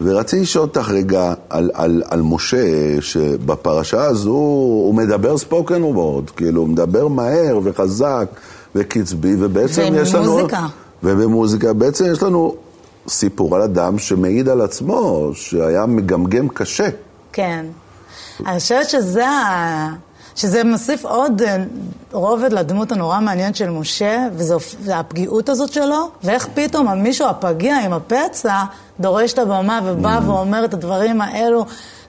ורציתי 0.00 0.42
לשאול 0.42 0.64
אותך 0.64 0.90
רגע 0.90 1.34
על, 1.50 1.70
על, 1.74 2.02
על 2.10 2.22
משה, 2.22 2.66
שבפרשה 3.00 4.04
הזו 4.04 4.30
הוא 4.30 4.94
מדבר 4.94 5.38
ספוקן 5.38 5.82
וורד, 5.82 6.30
כאילו, 6.30 6.60
הוא 6.60 6.68
מדבר 6.68 7.08
מהר 7.08 7.58
וחזק 7.64 8.26
וקצבי, 8.74 9.34
ובעצם 9.38 9.92
יש 9.96 10.14
לנו... 10.14 10.32
ובמוזיקה. 10.32 10.66
ובמוזיקה. 11.02 11.72
בעצם 11.72 12.04
יש 12.12 12.22
לנו 12.22 12.54
סיפור 13.08 13.56
על 13.56 13.62
אדם 13.62 13.98
שמעיד 13.98 14.48
על 14.48 14.60
עצמו, 14.60 15.30
שהיה 15.34 15.86
מגמגם 15.86 16.48
קשה. 16.48 16.88
כן. 17.32 17.66
אני 18.46 18.60
חושבת 18.60 18.88
שזה, 18.88 19.26
שזה 20.34 20.64
מוסיף 20.64 21.04
עוד 21.04 21.42
אה, 21.42 21.56
רובד 22.12 22.52
לדמות 22.52 22.92
הנורא 22.92 23.20
מעניינת 23.20 23.56
של 23.56 23.70
משה, 23.70 24.26
וזו 24.36 24.58
הפגיעות 24.94 25.48
הזאת 25.48 25.72
שלו, 25.72 26.10
ואיך 26.24 26.48
פתאום 26.54 26.88
המישהו 26.88 27.28
הפגיע 27.28 27.78
עם 27.78 27.92
הפצע 27.92 28.64
דורש 29.00 29.32
את 29.32 29.38
הבמה 29.38 29.80
ובא 29.84 30.18
mm. 30.18 30.28
ואומר 30.28 30.64
את 30.64 30.74
הדברים 30.74 31.20
האלו. 31.20 31.64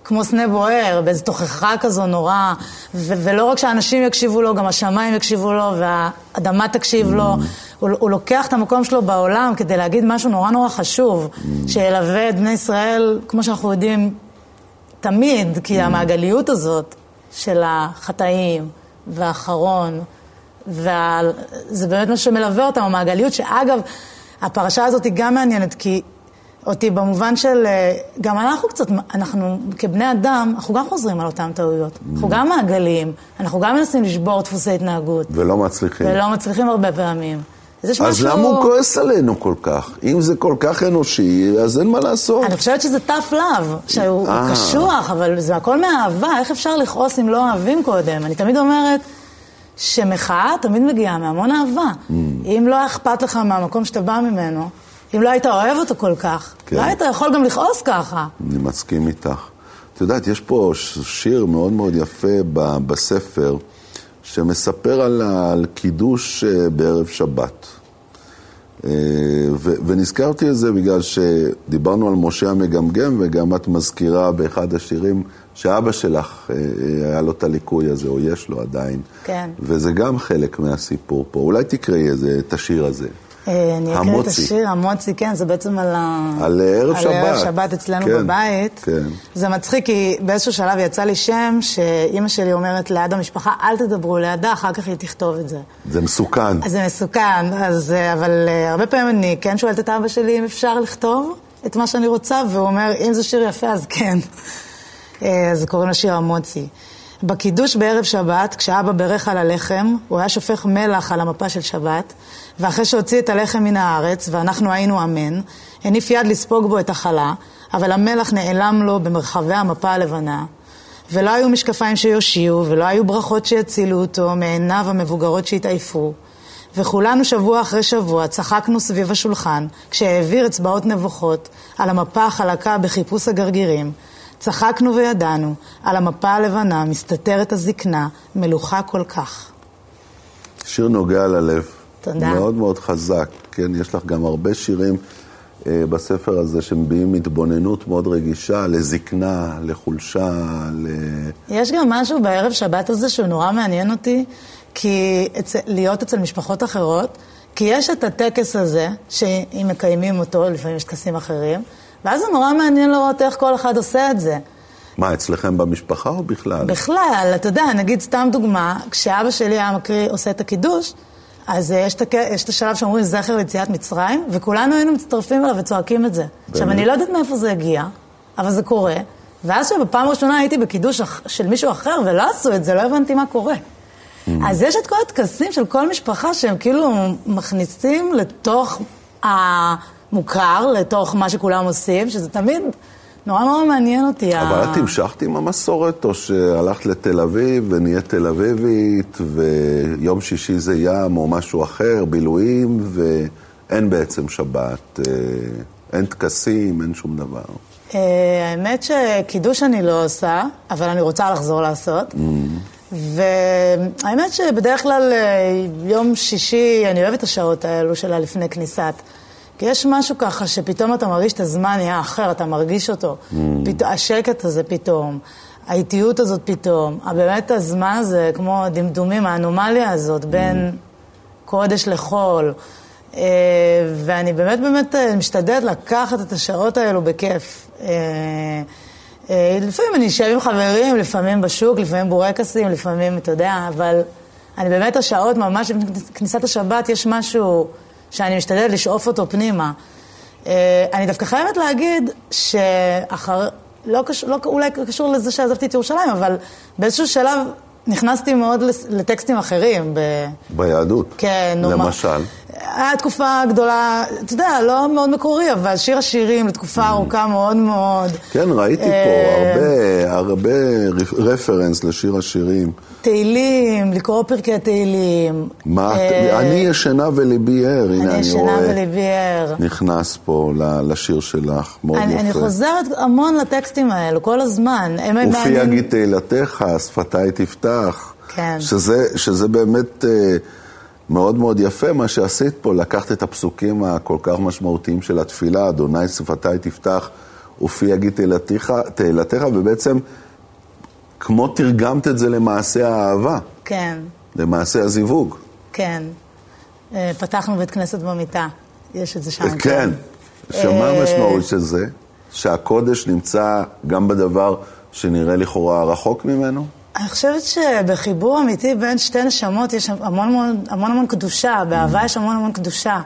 כמו 0.08 0.23
סנה 0.23 0.47
בוער, 0.47 1.01
באיזו 1.05 1.23
תוכחה 1.23 1.75
כזו 1.79 2.05
נורא, 2.05 2.53
ו- 2.95 3.13
ולא 3.23 3.45
רק 3.45 3.58
שאנשים 3.58 4.03
יקשיבו 4.03 4.41
לו, 4.41 4.55
גם 4.55 4.65
השמיים 4.65 5.13
יקשיבו 5.13 5.53
לו, 5.53 5.71
והאדמה 5.79 6.67
תקשיב 6.67 7.13
לו. 7.13 7.36
Mm. 7.86 7.89
הוא, 7.89 7.98
הוא 8.00 8.10
לוקח 8.10 8.48
את 8.48 8.54
המקום 8.54 8.84
שלו 8.84 9.02
בעולם 9.02 9.54
כדי 9.58 9.78
להגיד 9.78 10.04
משהו 10.08 10.30
נורא 10.30 10.52
נורא 10.52 10.69
חשוב, 10.69 11.30
mm. 11.34 11.48
שילווה 11.67 12.30
את 12.30 12.36
בני 12.36 12.52
ישראל, 12.52 13.19
כמו 13.28 13.43
שאנחנו 13.43 13.71
יודעים, 13.71 14.13
תמיד, 15.00 15.60
כי 15.63 15.82
mm. 15.82 15.84
המעגליות 15.84 16.50
הזאת 16.50 16.95
של 17.32 17.62
החטאים 17.65 18.69
והאחרון, 19.08 20.02
וזה 20.67 21.88
באמת 21.89 22.08
מה 22.08 22.17
שמלווה 22.17 22.65
אותם, 22.65 22.82
המעגליות, 22.82 23.34
שאגב, 23.34 23.80
הפרשה 24.41 24.86
הזאת 24.86 25.04
היא 25.04 25.12
גם 25.15 25.34
מעניינת, 25.34 25.74
כי 25.74 26.02
אותי 26.65 26.89
במובן 26.89 27.36
של, 27.36 27.65
אה, 27.65 27.98
גם 28.21 28.39
אנחנו 28.39 28.69
קצת, 28.69 28.88
אנחנו 29.15 29.58
כבני 29.78 30.12
אדם, 30.12 30.54
אנחנו 30.56 30.74
גם 30.74 30.89
חוזרים 30.89 31.19
על 31.19 31.26
אותן 31.26 31.52
טעויות. 31.54 32.00
אנחנו 32.13 32.30
גם 32.30 32.50
מעגליים, 32.50 33.12
אנחנו 33.39 33.60
גם 33.60 33.76
מנסים 33.76 34.04
לשבור 34.04 34.41
דפוסי 34.41 34.71
התנהגות. 34.71 35.28
ולא 35.32 35.58
מצליחים. 35.58 36.08
ולא 36.08 36.30
מצליחים 36.30 36.69
הרבה 36.69 36.91
פעמים. 36.91 37.41
אז 37.89 38.02
משהו... 38.02 38.06
אז 38.06 38.26
למה 38.26 38.48
הוא 38.48 38.62
כועס 38.62 38.98
עלינו 38.98 39.39
כל 39.39 39.54
כך? 39.62 39.89
אם 40.04 40.21
זה 40.21 40.36
כל 40.36 40.56
כך 40.60 40.84
אנושי, 40.84 41.54
אז 41.63 41.80
אין 41.80 41.88
מה 41.88 42.00
לעשות. 42.00 42.43
אני 42.43 42.58
חושבת 42.58 42.82
שזה 42.82 42.98
tough 43.08 43.34
love, 43.34 43.88
שהוא 43.88 44.28
אה. 44.28 44.48
קשוח, 44.52 45.12
אבל 45.12 45.39
זה 45.39 45.56
הכל 45.56 45.82
מאהבה, 45.82 46.30
איך 46.39 46.52
אפשר 46.52 46.78
לכעוס 46.78 47.19
אם 47.19 47.30
לא 47.30 47.50
אוהבים 47.50 47.84
קודם? 47.84 48.26
אני 48.26 48.36
תמיד 48.36 48.58
אומרת... 48.58 49.02
שמחאה 49.78 50.56
תמיד 50.62 50.82
מגיעה 50.82 51.17
מהמון 51.17 51.52
אהבה. 51.52 51.91
Mm. 52.10 52.13
אם 52.45 52.65
לא 52.67 52.86
אכפת 52.86 53.21
לך 53.21 53.36
מהמקום 53.36 53.86
שאתה 53.86 54.02
בא 54.02 54.19
ממנו, 54.24 54.69
אם 55.15 55.21
לא 55.21 55.30
היית 55.30 55.45
אוהב 55.45 55.78
אותו 55.78 55.95
כל 55.98 56.15
כך, 56.19 56.54
כן. 56.65 56.76
לא 56.76 56.82
היית 56.82 57.02
יכול 57.12 57.34
גם 57.34 57.43
לכעוס 57.43 57.82
ככה. 57.82 58.28
אני 58.50 58.58
מסכים 58.58 59.08
איתך. 59.08 59.39
את 59.93 60.02
יודעת, 60.02 60.28
יש 60.28 60.39
פה 60.39 60.71
שיר 61.04 61.45
מאוד 61.45 61.74
מאוד 61.74 61.95
יפה 61.95 62.38
בספר, 62.88 63.58
שמספר 64.36 65.02
על, 65.02 65.21
על 65.21 65.65
קידוש 65.74 66.43
אה, 66.43 66.69
בערב 66.69 67.08
שבת. 67.08 67.65
אה, 68.86 68.89
ו, 69.52 69.74
ונזכרתי 69.86 70.50
את 70.50 70.56
זה 70.56 70.71
בגלל 70.71 71.02
שדיברנו 71.02 72.08
על 72.08 72.13
משה 72.15 72.50
המגמגם, 72.50 73.17
וגם 73.19 73.56
את 73.56 73.67
מזכירה 73.67 74.32
באחד 74.32 74.74
השירים 74.74 75.24
שאבא 75.54 75.91
שלך, 75.91 76.50
אה, 76.50 76.56
היה 77.08 77.21
לו 77.21 77.32
את 77.32 77.43
הליקוי 77.43 77.89
הזה, 77.89 78.08
או 78.08 78.19
יש 78.19 78.50
לו 78.50 78.62
עדיין. 78.62 79.02
כן. 79.24 79.50
וזה 79.60 79.91
גם 79.91 80.19
חלק 80.19 80.60
מהסיפור 80.60 81.26
פה. 81.32 81.39
אולי 81.39 81.63
תקראי 81.63 82.08
את 82.39 82.54
השיר 82.54 82.86
הזה. 82.86 83.08
אה, 83.47 83.77
אני 83.77 83.95
אקריא 83.95 84.21
את 84.21 84.27
השיר, 84.27 84.69
המוצי, 84.69 85.13
כן, 85.13 85.36
זה 85.36 85.45
בעצם 85.45 85.79
על 85.79 85.93
ה... 85.95 86.31
על 86.41 86.62
ערב 86.62 86.95
שבת. 86.99 87.12
על 87.12 87.25
ערב 87.25 87.38
שבת 87.43 87.73
אצלנו 87.73 88.05
כן, 88.05 88.12
בבית. 88.12 88.79
כן. 88.84 89.03
זה 89.36 89.49
מצחיק, 89.49 89.86
כי 89.86 90.17
באיזשהו 90.19 90.53
שלב 90.53 90.79
יצא 90.79 91.03
לי 91.03 91.15
שם 91.15 91.60
שאימא 91.62 92.27
שלי 92.27 92.53
אומרת 92.53 92.91
ליד 92.91 93.13
המשפחה, 93.13 93.51
אל 93.63 93.77
תדברו 93.77 94.17
לידה, 94.17 94.53
אחר 94.53 94.73
כך 94.73 94.88
היא 94.88 94.95
תכתוב 94.95 95.36
את 95.36 95.49
זה. 95.49 95.60
זה 95.91 96.01
מסוכן. 96.01 96.69
זה 96.69 96.86
מסוכן, 96.86 97.53
אז, 97.53 97.91
אה, 97.91 98.13
אבל 98.13 98.45
אה, 98.47 98.71
הרבה 98.71 98.88
פעמים 98.88 99.10
אני 99.10 99.38
כן 99.41 99.58
שואלת 99.58 99.79
את 99.79 99.89
אבא 99.89 100.08
שלי 100.08 100.39
אם 100.39 100.43
אפשר 100.43 100.79
לכתוב 100.79 101.36
את 101.65 101.75
מה 101.75 101.88
שאני 101.88 102.08
רוצה, 102.08 102.41
והוא 102.51 102.67
אומר, 102.67 102.91
אם 103.08 103.13
זה 103.13 103.23
שיר 103.23 103.43
יפה, 103.43 103.67
אז 103.67 103.86
כן. 103.89 104.17
אז 105.51 105.65
קוראים 105.65 105.89
לשיר 105.89 106.13
המוצי. 106.13 106.67
בקידוש 107.23 107.75
בערב 107.75 108.04
שבת, 108.04 108.56
כשאבא 108.56 108.91
ברך 108.91 109.28
על 109.28 109.38
הלחם, 109.38 109.95
הוא 110.08 110.19
היה 110.19 110.30
שופך 110.30 110.65
מלח 110.65 111.12
על 111.12 111.19
המפה 111.19 111.49
של 111.49 111.62
שבת, 111.62 112.13
ואחרי 112.60 112.86
שהוציא 112.86 113.19
את 113.19 113.30
הלחם 113.30 113.63
מן 113.63 113.78
הארץ, 113.78 114.30
ואנחנו 114.32 114.71
היינו 114.71 115.04
אמן, 115.04 115.41
הניף 115.84 116.12
יד 116.12 116.28
לספוג 116.28 116.69
בו 116.69 116.80
את 116.80 116.89
החלה, 116.89 117.34
אבל 117.73 117.91
המלח 117.91 118.34
נעלם 118.34 118.84
לו 118.84 118.99
במרחבי 118.99 119.54
המפה 119.54 119.91
הלבנה, 119.91 120.45
ולא 121.12 121.30
היו 121.30 121.49
משקפיים 121.49 121.95
שיושיעו, 121.95 122.65
ולא 122.65 122.84
היו 122.84 123.06
ברכות 123.06 123.45
שיצילו 123.45 124.01
אותו 124.01 124.36
מעיניו 124.36 124.86
המבוגרות 124.88 125.47
שהתעייפו. 125.47 126.13
וכולנו 126.78 127.25
שבוע 127.25 127.62
אחרי 127.62 127.84
שבוע 127.84 128.28
צחקנו 128.28 128.80
סביב 128.80 129.12
השולחן, 129.12 129.67
כשהעביר 129.91 130.45
אצבעות 130.45 130.86
נבוכות 130.86 131.49
על 131.78 131.89
המפה 131.89 132.25
החלקה 132.25 132.78
בחיפוש 132.78 133.28
הגרגירים, 133.28 133.91
צחקנו 134.39 134.95
וידענו, 134.95 135.56
על 135.84 135.95
המפה 135.95 136.30
הלבנה 136.30 136.86
מסתתרת 136.86 137.54
הזקנה, 137.54 138.08
מלוכה 138.36 138.82
כל 138.82 139.04
כך. 139.04 139.52
שיר 140.65 140.88
נוגע 140.88 141.28
ללב. 141.28 141.65
תודה. 142.02 142.34
מאוד 142.34 142.56
מאוד 142.56 142.80
חזק, 142.80 143.30
כן? 143.52 143.76
יש 143.76 143.95
לך 143.95 144.06
גם 144.06 144.26
הרבה 144.26 144.54
שירים 144.54 144.98
אה, 145.67 145.84
בספר 145.89 146.39
הזה 146.39 146.62
שמביעים 146.62 147.13
התבוננות 147.13 147.88
מאוד 147.88 148.08
רגישה 148.08 148.67
לזקנה, 148.67 149.60
לחולשה, 149.63 150.32
ל... 150.74 150.88
יש 151.50 151.71
גם 151.71 151.89
משהו 151.89 152.21
בערב 152.21 152.52
שבת 152.52 152.89
הזה 152.89 153.10
שהוא 153.10 153.28
נורא 153.28 153.52
מעניין 153.52 153.91
אותי, 153.91 154.26
כי 154.74 155.28
אצ... 155.39 155.56
להיות 155.67 156.04
אצל 156.04 156.19
משפחות 156.19 156.63
אחרות, 156.63 157.17
כי 157.56 157.63
יש 157.63 157.89
את 157.89 158.04
הטקס 158.04 158.56
הזה, 158.56 158.89
שאם 159.10 159.67
מקיימים 159.69 160.19
אותו, 160.19 160.50
לפעמים 160.50 160.78
יש 160.78 160.84
טקסים 160.84 161.15
אחרים, 161.15 161.63
ואז 162.06 162.20
זה 162.20 162.26
נורא 162.34 162.54
מעניין 162.54 162.91
לראות 162.91 163.22
איך 163.22 163.36
כל 163.39 163.56
אחד 163.56 163.78
עושה 163.78 164.12
את 164.12 164.20
זה. 164.20 164.38
מה, 164.98 165.13
אצלכם 165.13 165.58
במשפחה 165.58 166.10
או 166.10 166.24
בכלל? 166.24 166.65
בכלל, 166.65 167.32
אתה 167.36 167.48
יודע, 167.48 167.63
נגיד 167.76 168.02
סתם 168.02 168.30
דוגמה, 168.32 168.80
כשאבא 168.91 169.32
שלי 169.32 169.60
היה 169.60 169.72
מקריא, 169.72 170.12
עושה 170.12 170.30
את 170.30 170.41
הקידוש, 170.41 170.94
אז 171.48 171.72
יש 171.72 171.96
את, 171.96 172.13
יש 172.13 172.44
את 172.44 172.50
השלב 172.50 172.76
שאומרים 172.76 173.04
זכר 173.04 173.38
ליציאת 173.38 173.70
מצרים, 173.70 174.26
וכולנו 174.30 174.76
היינו 174.76 174.91
מצטרפים 174.91 175.46
אליו 175.46 175.56
וצועקים 175.58 176.06
את 176.06 176.13
זה. 176.13 176.22
באמת? 176.22 176.52
עכשיו, 176.52 176.70
אני 176.70 176.86
לא 176.86 176.91
יודעת 176.91 177.10
מאיפה 177.10 177.38
זה 177.38 177.52
הגיע, 177.52 177.84
אבל 178.38 178.52
זה 178.52 178.63
קורה, 178.63 178.96
ואז 179.44 179.70
שבפעם 179.70 180.08
הראשונה 180.08 180.38
הייתי 180.38 180.58
בקידוש 180.58 181.02
של 181.28 181.48
מישהו 181.48 181.72
אחר 181.72 181.96
ולא 182.06 182.30
עשו 182.30 182.56
את 182.56 182.63
זה, 182.63 182.74
לא 182.74 182.82
הבנתי 182.82 183.15
מה 183.15 183.26
קורה. 183.26 183.56
Mm. 183.56 184.32
אז 184.48 184.62
יש 184.62 184.76
את 184.76 184.88
כל 184.88 184.96
הטקסים 185.06 185.52
של 185.52 185.65
כל 185.65 185.89
משפחה 185.89 186.34
שהם 186.34 186.58
כאילו 186.58 186.91
מכניסים 187.26 188.13
לתוך 188.13 188.82
המוכר, 190.15 190.71
לתוך 190.80 191.15
מה 191.15 191.30
שכולם 191.30 191.65
עושים, 191.65 192.10
שזה 192.10 192.30
תמיד... 192.30 192.62
נורא 193.25 193.43
נורא 193.43 193.65
מעניין 193.65 194.06
אותי. 194.06 194.38
אבל 194.38 194.63
את 194.63 194.78
המשכת 194.78 195.21
עם 195.21 195.36
המסורת, 195.36 196.06
או 196.06 196.13
שהלכת 196.13 196.86
לתל 196.86 197.19
אביב 197.19 197.65
ונהיית 197.69 198.10
תל 198.10 198.28
אביבית, 198.28 199.17
ויום 199.21 200.21
שישי 200.21 200.60
זה 200.60 200.75
ים 200.75 201.17
או 201.17 201.28
משהו 201.28 201.63
אחר, 201.63 202.06
בילויים, 202.06 202.80
ואין 202.84 203.89
בעצם 203.89 204.30
שבת, 204.30 204.99
אה, 204.99 205.13
אין 205.93 206.06
טקסים, 206.06 206.82
אין 206.82 206.93
שום 206.93 207.17
דבר. 207.17 207.41
אה, 207.95 207.99
האמת 208.51 208.84
שקידוש 208.84 209.63
אני 209.63 209.82
לא 209.82 210.06
עושה, 210.06 210.43
אבל 210.71 210.89
אני 210.89 211.01
רוצה 211.01 211.32
לחזור 211.32 211.62
לעשות. 211.62 212.13
Mm. 212.13 212.17
והאמת 212.91 214.34
שבדרך 214.34 214.82
כלל 214.82 215.13
אה, 215.13 215.65
יום 215.89 216.15
שישי, 216.15 216.84
אני 216.91 217.04
אוהבת 217.04 217.17
את 217.17 217.23
השעות 217.23 217.65
האלו 217.65 217.95
של 217.95 218.13
הלפני 218.13 218.49
כניסת. 218.49 218.93
כי 219.58 219.65
יש 219.65 219.86
משהו 219.86 220.18
ככה 220.18 220.48
שפתאום 220.48 220.94
אתה 220.94 221.08
מרגיש 221.08 221.34
את 221.34 221.39
הזמן 221.39 221.76
נהיה 221.78 222.00
אחר, 222.00 222.32
אתה 222.32 222.46
מרגיש 222.46 222.89
אותו. 222.89 223.18
Mm. 223.32 223.36
פת... 223.65 223.82
השקט 223.82 224.46
הזה 224.46 224.63
פתאום, 224.63 225.20
האיטיות 225.68 226.20
הזאת 226.20 226.41
פתאום, 226.46 227.00
באמת 227.15 227.52
הזמן 227.52 227.98
הזה, 228.00 228.32
כמו 228.34 228.65
דמדומים, 228.74 229.26
האנומליה 229.26 229.91
הזאת 229.91 230.26
בין 230.26 230.72
mm. 230.74 231.46
קודש 231.46 231.88
לחול. 231.88 232.54
אה, 233.18 233.22
ואני 234.06 234.34
באמת 234.34 234.60
באמת 234.60 234.96
אה, 234.96 235.15
משתדלת 235.15 235.63
לקחת 235.63 236.22
את 236.22 236.32
השעות 236.32 236.78
האלו 236.78 237.02
בכיף. 237.02 237.68
אה, 237.82 238.62
לפעמים 239.62 239.91
אני 239.96 240.08
אשב 240.08 240.26
עם 240.34 240.39
חברים, 240.39 240.96
לפעמים 240.96 241.41
בשוק, 241.41 241.80
לפעמים 241.80 242.10
בורקסים, 242.10 242.68
לפעמים, 242.68 243.18
אתה 243.18 243.32
יודע, 243.32 243.65
אבל 243.68 244.02
אני 244.58 244.70
באמת 244.70 244.96
השעות, 244.96 245.38
ממש 245.38 245.72
כניסת 246.13 246.44
השבת, 246.44 246.89
יש 246.89 247.08
משהו... 247.08 247.68
שאני 248.12 248.38
משתדלת 248.38 248.72
לשאוף 248.72 249.08
אותו 249.08 249.30
פנימה. 249.30 249.72
אה, 250.48 250.86
אני 250.94 251.06
דווקא 251.06 251.26
חייבת 251.26 251.58
להגיד 251.58 252.10
שאחר... 252.32 253.50
לא 253.86 254.04
קשור, 254.06 254.30
לא, 254.30 254.38
אולי 254.46 254.70
קשור 254.88 255.12
לזה 255.12 255.32
שעזבתי 255.32 255.65
את 255.65 255.74
ירושלים, 255.74 256.10
אבל 256.12 256.36
באיזשהו 256.78 257.08
שלב 257.08 257.39
נכנסתי 257.88 258.34
מאוד 258.34 258.63
לטקסטים 258.89 259.38
אחרים. 259.38 259.94
ב... 259.94 260.00
ביהדות? 260.50 261.13
כן, 261.18 261.58
נו. 261.58 261.72
למשל? 261.72 262.22
היה 262.75 262.97
תקופה 262.97 263.41
גדולה, 263.49 264.03
אתה 264.25 264.34
יודע, 264.34 264.62
לא 264.67 264.93
מאוד 264.93 265.10
מקורי, 265.10 265.53
אבל 265.53 265.77
שיר 265.77 265.97
השירים 265.97 266.47
לתקופה 266.47 266.81
mm. 266.81 266.86
ארוכה 266.86 267.27
מאוד 267.27 267.58
מאוד. 267.58 268.12
כן, 268.31 268.49
ראיתי 268.51 268.84
פה 268.84 268.89
אה, 268.89 270.12
הרבה, 270.12 270.12
הרבה 270.12 270.49
רפרנס 271.17 271.84
לשיר 271.84 272.17
השירים. 272.17 272.71
תהילים, 273.01 273.93
לקרוא 273.93 274.23
פרקי 274.23 274.60
תהילים. 274.60 275.49
מה, 275.65 275.97
אה, 275.97 276.39
אני 276.39 276.55
ישנה 276.55 277.10
וליבי 277.15 277.65
ער, 277.65 277.91
הנה 277.91 277.93
אני 277.93 278.03
רואה. 278.03 278.13
אני 278.13 278.19
ישנה 278.19 278.58
וליבי 278.69 279.08
ער. 279.08 279.55
נכנס 279.60 280.17
פה 280.25 280.53
לשיר 280.84 281.19
שלך, 281.19 281.77
מאוד 281.84 281.97
יפה. 281.97 282.19
אני 282.19 282.34
חוזרת 282.34 282.86
המון 282.97 283.36
לטקסטים 283.36 283.91
האלו, 283.91 284.21
כל 284.21 284.41
הזמן. 284.41 284.95
ופי 285.29 285.49
יגיד 285.49 285.86
תהילתך, 285.89 286.65
שפתיי 286.88 287.31
תפתח. 287.31 288.13
כן. 288.36 288.58
שזה 289.15 289.47
באמת... 289.47 290.05
אה, 290.05 290.38
מאוד 291.10 291.36
מאוד 291.36 291.60
יפה 291.60 291.94
מה 291.94 292.08
שעשית 292.08 292.54
פה, 292.62 292.74
לקחת 292.74 293.12
את 293.12 293.24
הפסוקים 293.24 293.84
הכל 293.84 294.18
כך 294.22 294.39
משמעותיים 294.39 295.02
של 295.02 295.20
התפילה, 295.20 295.70
אדוני 295.70 296.08
שפתיי 296.08 296.60
תפתח 296.60 297.10
ופי 297.62 297.86
יגיד 297.86 298.13
תהילתך, 298.13 298.74
תהילתך, 298.96 299.46
ובעצם 299.54 299.98
כמו 301.20 301.48
תרגמת 301.48 302.08
את 302.08 302.18
זה 302.18 302.30
למעשה 302.30 302.89
האהבה. 302.89 303.39
כן. 303.65 303.98
למעשה 304.36 304.82
הזיווג. 304.82 305.36
כן. 305.74 306.04
אה, 306.96 307.12
פתחנו 307.20 307.56
בית 307.58 307.72
כנסת 307.72 308.00
במיטה, 308.00 308.48
יש 308.94 309.18
את 309.18 309.24
זה 309.24 309.32
שם. 309.32 309.50
כן. 309.50 309.58
כן. 309.60 309.89
שמה 310.62 310.72
אה, 310.72 311.00
המשמעות 311.00 311.46
של 311.46 311.60
זה? 311.60 311.86
שהקודש 312.32 313.08
נמצא 313.08 313.63
גם 313.88 314.08
בדבר 314.08 314.56
שנראה 314.91 315.36
לכאורה 315.36 315.84
רחוק 315.84 316.26
ממנו? 316.26 316.68
אני 316.95 317.10
חושבת 317.10 317.41
שבחיבור 317.43 318.39
אמיתי 318.39 318.75
בין 318.75 318.97
שתי 318.97 319.23
נשמות 319.23 319.73
יש 319.73 319.89
המון 319.89 320.27
המון, 320.27 320.63
המון, 320.69 320.91
המון 320.91 321.08
קדושה, 321.08 321.63
באהבה 321.69 322.05
יש 322.05 322.17
המון 322.17 322.36
המון 322.36 322.51
קדושה. 322.51 323.01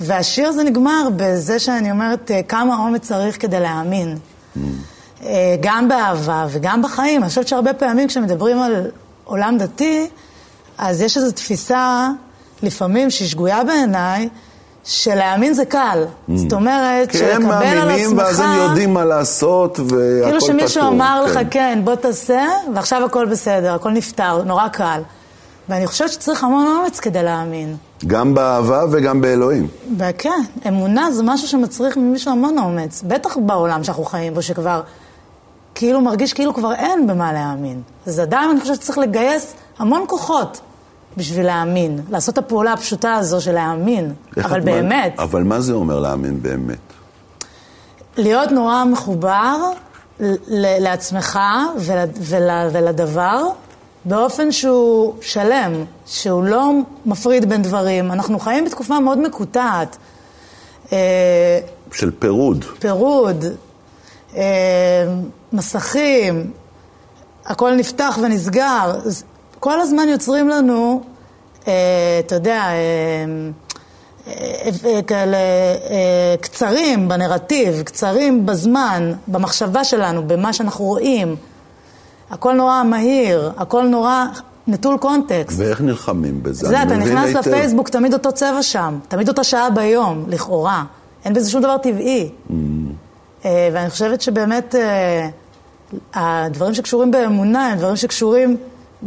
והשיר 0.00 0.48
הזה 0.48 0.64
נגמר 0.64 1.08
בזה 1.16 1.58
שאני 1.58 1.90
אומרת 1.90 2.30
אה, 2.30 2.42
כמה 2.42 2.76
אומץ 2.76 3.02
צריך 3.02 3.42
כדי 3.42 3.60
להאמין. 3.60 4.18
אה, 5.22 5.56
גם 5.60 5.88
באהבה 5.88 6.46
וגם 6.50 6.82
בחיים. 6.82 7.22
אני 7.22 7.28
חושבת 7.28 7.48
שהרבה 7.48 7.74
פעמים 7.74 8.08
כשמדברים 8.08 8.58
על 8.58 8.90
עולם 9.24 9.58
דתי, 9.58 10.06
אז 10.78 11.00
יש 11.00 11.16
איזו 11.16 11.32
תפיסה, 11.32 12.08
לפעמים 12.62 13.10
שהיא 13.10 13.28
שגויה 13.28 13.64
בעיניי, 13.64 14.28
שלהאמין 14.84 15.52
זה 15.52 15.64
קל. 15.64 16.04
Mm. 16.04 16.32
זאת 16.36 16.52
אומרת, 16.52 17.12
שלקבל 17.12 17.24
על 17.24 17.40
עצמך... 17.40 17.52
כי 17.52 17.70
הם 17.70 17.86
מאמינים 17.86 18.18
ואז 18.18 18.40
הם 18.40 18.56
יודעים 18.56 18.94
מה 18.94 19.04
לעשות 19.04 19.78
והכל 19.80 19.88
פתור. 19.88 20.24
כאילו 20.24 20.40
שמישהו 20.40 20.88
אמר 20.88 21.24
כן. 21.26 21.30
לך, 21.30 21.46
כן, 21.50 21.80
בוא 21.84 21.94
תעשה, 21.94 22.46
ועכשיו 22.74 23.04
הכל 23.04 23.26
בסדר, 23.26 23.74
הכל 23.74 23.90
נפתר, 23.90 24.42
נורא 24.42 24.68
קל. 24.68 25.00
ואני 25.68 25.86
חושבת 25.86 26.08
שצריך 26.08 26.44
המון 26.44 26.66
אומץ 26.66 27.00
כדי 27.00 27.22
להאמין. 27.22 27.76
גם 28.06 28.34
באהבה 28.34 28.84
וגם 28.90 29.20
באלוהים. 29.20 29.68
כן, 30.18 30.42
אמונה 30.68 31.12
זה 31.12 31.22
משהו 31.22 31.48
שמצריך 31.48 31.96
ממישהו 31.96 32.32
המון 32.32 32.58
אומץ. 32.58 33.02
בטח 33.06 33.36
בעולם 33.36 33.84
שאנחנו 33.84 34.04
חיים 34.04 34.34
בו, 34.34 34.42
שכבר 34.42 34.82
כאילו 35.74 36.00
מרגיש 36.00 36.32
כאילו 36.32 36.54
כבר 36.54 36.74
אין 36.74 37.06
במה 37.06 37.32
להאמין. 37.32 37.82
אז 38.06 38.18
עדיין 38.18 38.50
אני 38.50 38.60
חושבת 38.60 38.82
שצריך 38.82 38.98
לגייס 38.98 39.54
המון 39.78 40.04
כוחות 40.06 40.60
בשביל 41.16 41.46
להאמין. 41.46 42.00
לעשות 42.10 42.32
את 42.32 42.38
הפעולה 42.38 42.72
הפשוטה 42.72 43.14
הזו 43.14 43.40
של 43.40 43.52
להאמין. 43.52 44.12
אבל 44.36 44.60
באמת. 44.60 45.14
מה, 45.16 45.24
אבל 45.24 45.42
מה 45.42 45.60
זה 45.60 45.72
אומר 45.72 46.00
להאמין 46.00 46.42
באמת? 46.42 46.78
להיות 48.16 48.50
נורא 48.50 48.84
מחובר 48.84 49.56
לעצמך 50.58 51.38
ול, 51.76 51.98
ול, 52.20 52.48
ולדבר, 52.72 53.42
באופן 54.04 54.52
שהוא 54.52 55.14
שלם, 55.20 55.84
שהוא 56.06 56.44
לא 56.44 56.72
מפריד 57.06 57.48
בין 57.48 57.62
דברים. 57.62 58.12
אנחנו 58.12 58.38
חיים 58.38 58.64
בתקופה 58.64 59.00
מאוד 59.00 59.18
מקוטעת. 59.18 59.96
אה, 60.92 61.60
של 61.92 62.10
פירוד. 62.18 62.64
פירוד, 62.78 63.44
אה, 64.36 64.42
מסכים, 65.52 66.50
הכל 67.46 67.74
נפתח 67.74 68.18
ונסגר. 68.22 68.98
כל 69.60 69.80
הזמן 69.80 70.08
יוצרים 70.08 70.48
לנו, 70.48 71.02
אה, 71.68 71.72
אתה 72.26 72.34
יודע, 72.34 72.64
כאלה 75.06 75.36
קצרים 76.40 77.08
בנרטיב, 77.08 77.82
קצרים 77.82 78.46
בזמן, 78.46 79.12
במחשבה 79.28 79.84
שלנו, 79.84 80.28
במה 80.28 80.52
שאנחנו 80.52 80.84
רואים. 80.84 81.36
הכל 82.30 82.52
נורא 82.52 82.82
מהיר, 82.82 83.52
הכל 83.56 83.86
נורא 83.86 84.24
נטול 84.66 84.98
קונטקסט. 84.98 85.58
ואיך 85.58 85.80
נלחמים 85.80 86.42
בזה? 86.42 86.68
זה, 86.68 86.82
אתה 86.82 86.96
נכנס 86.96 87.26
היטב. 87.26 87.38
לפייסבוק, 87.38 87.88
תמיד 87.88 88.12
אותו 88.12 88.32
צבע 88.32 88.62
שם, 88.62 88.98
תמיד 89.08 89.28
אותה 89.28 89.44
שעה 89.44 89.70
ביום, 89.70 90.24
לכאורה. 90.28 90.84
אין 91.24 91.34
בזה 91.34 91.50
שום 91.50 91.62
דבר 91.62 91.78
טבעי. 91.78 92.28
Mm. 92.28 92.52
אה, 93.44 93.68
ואני 93.72 93.90
חושבת 93.90 94.20
שבאמת 94.20 94.74
אה, 94.74 95.28
הדברים 96.14 96.74
שקשורים 96.74 97.10
באמונה 97.10 97.66
הם 97.66 97.78
דברים 97.78 97.96
שקשורים 97.96 98.56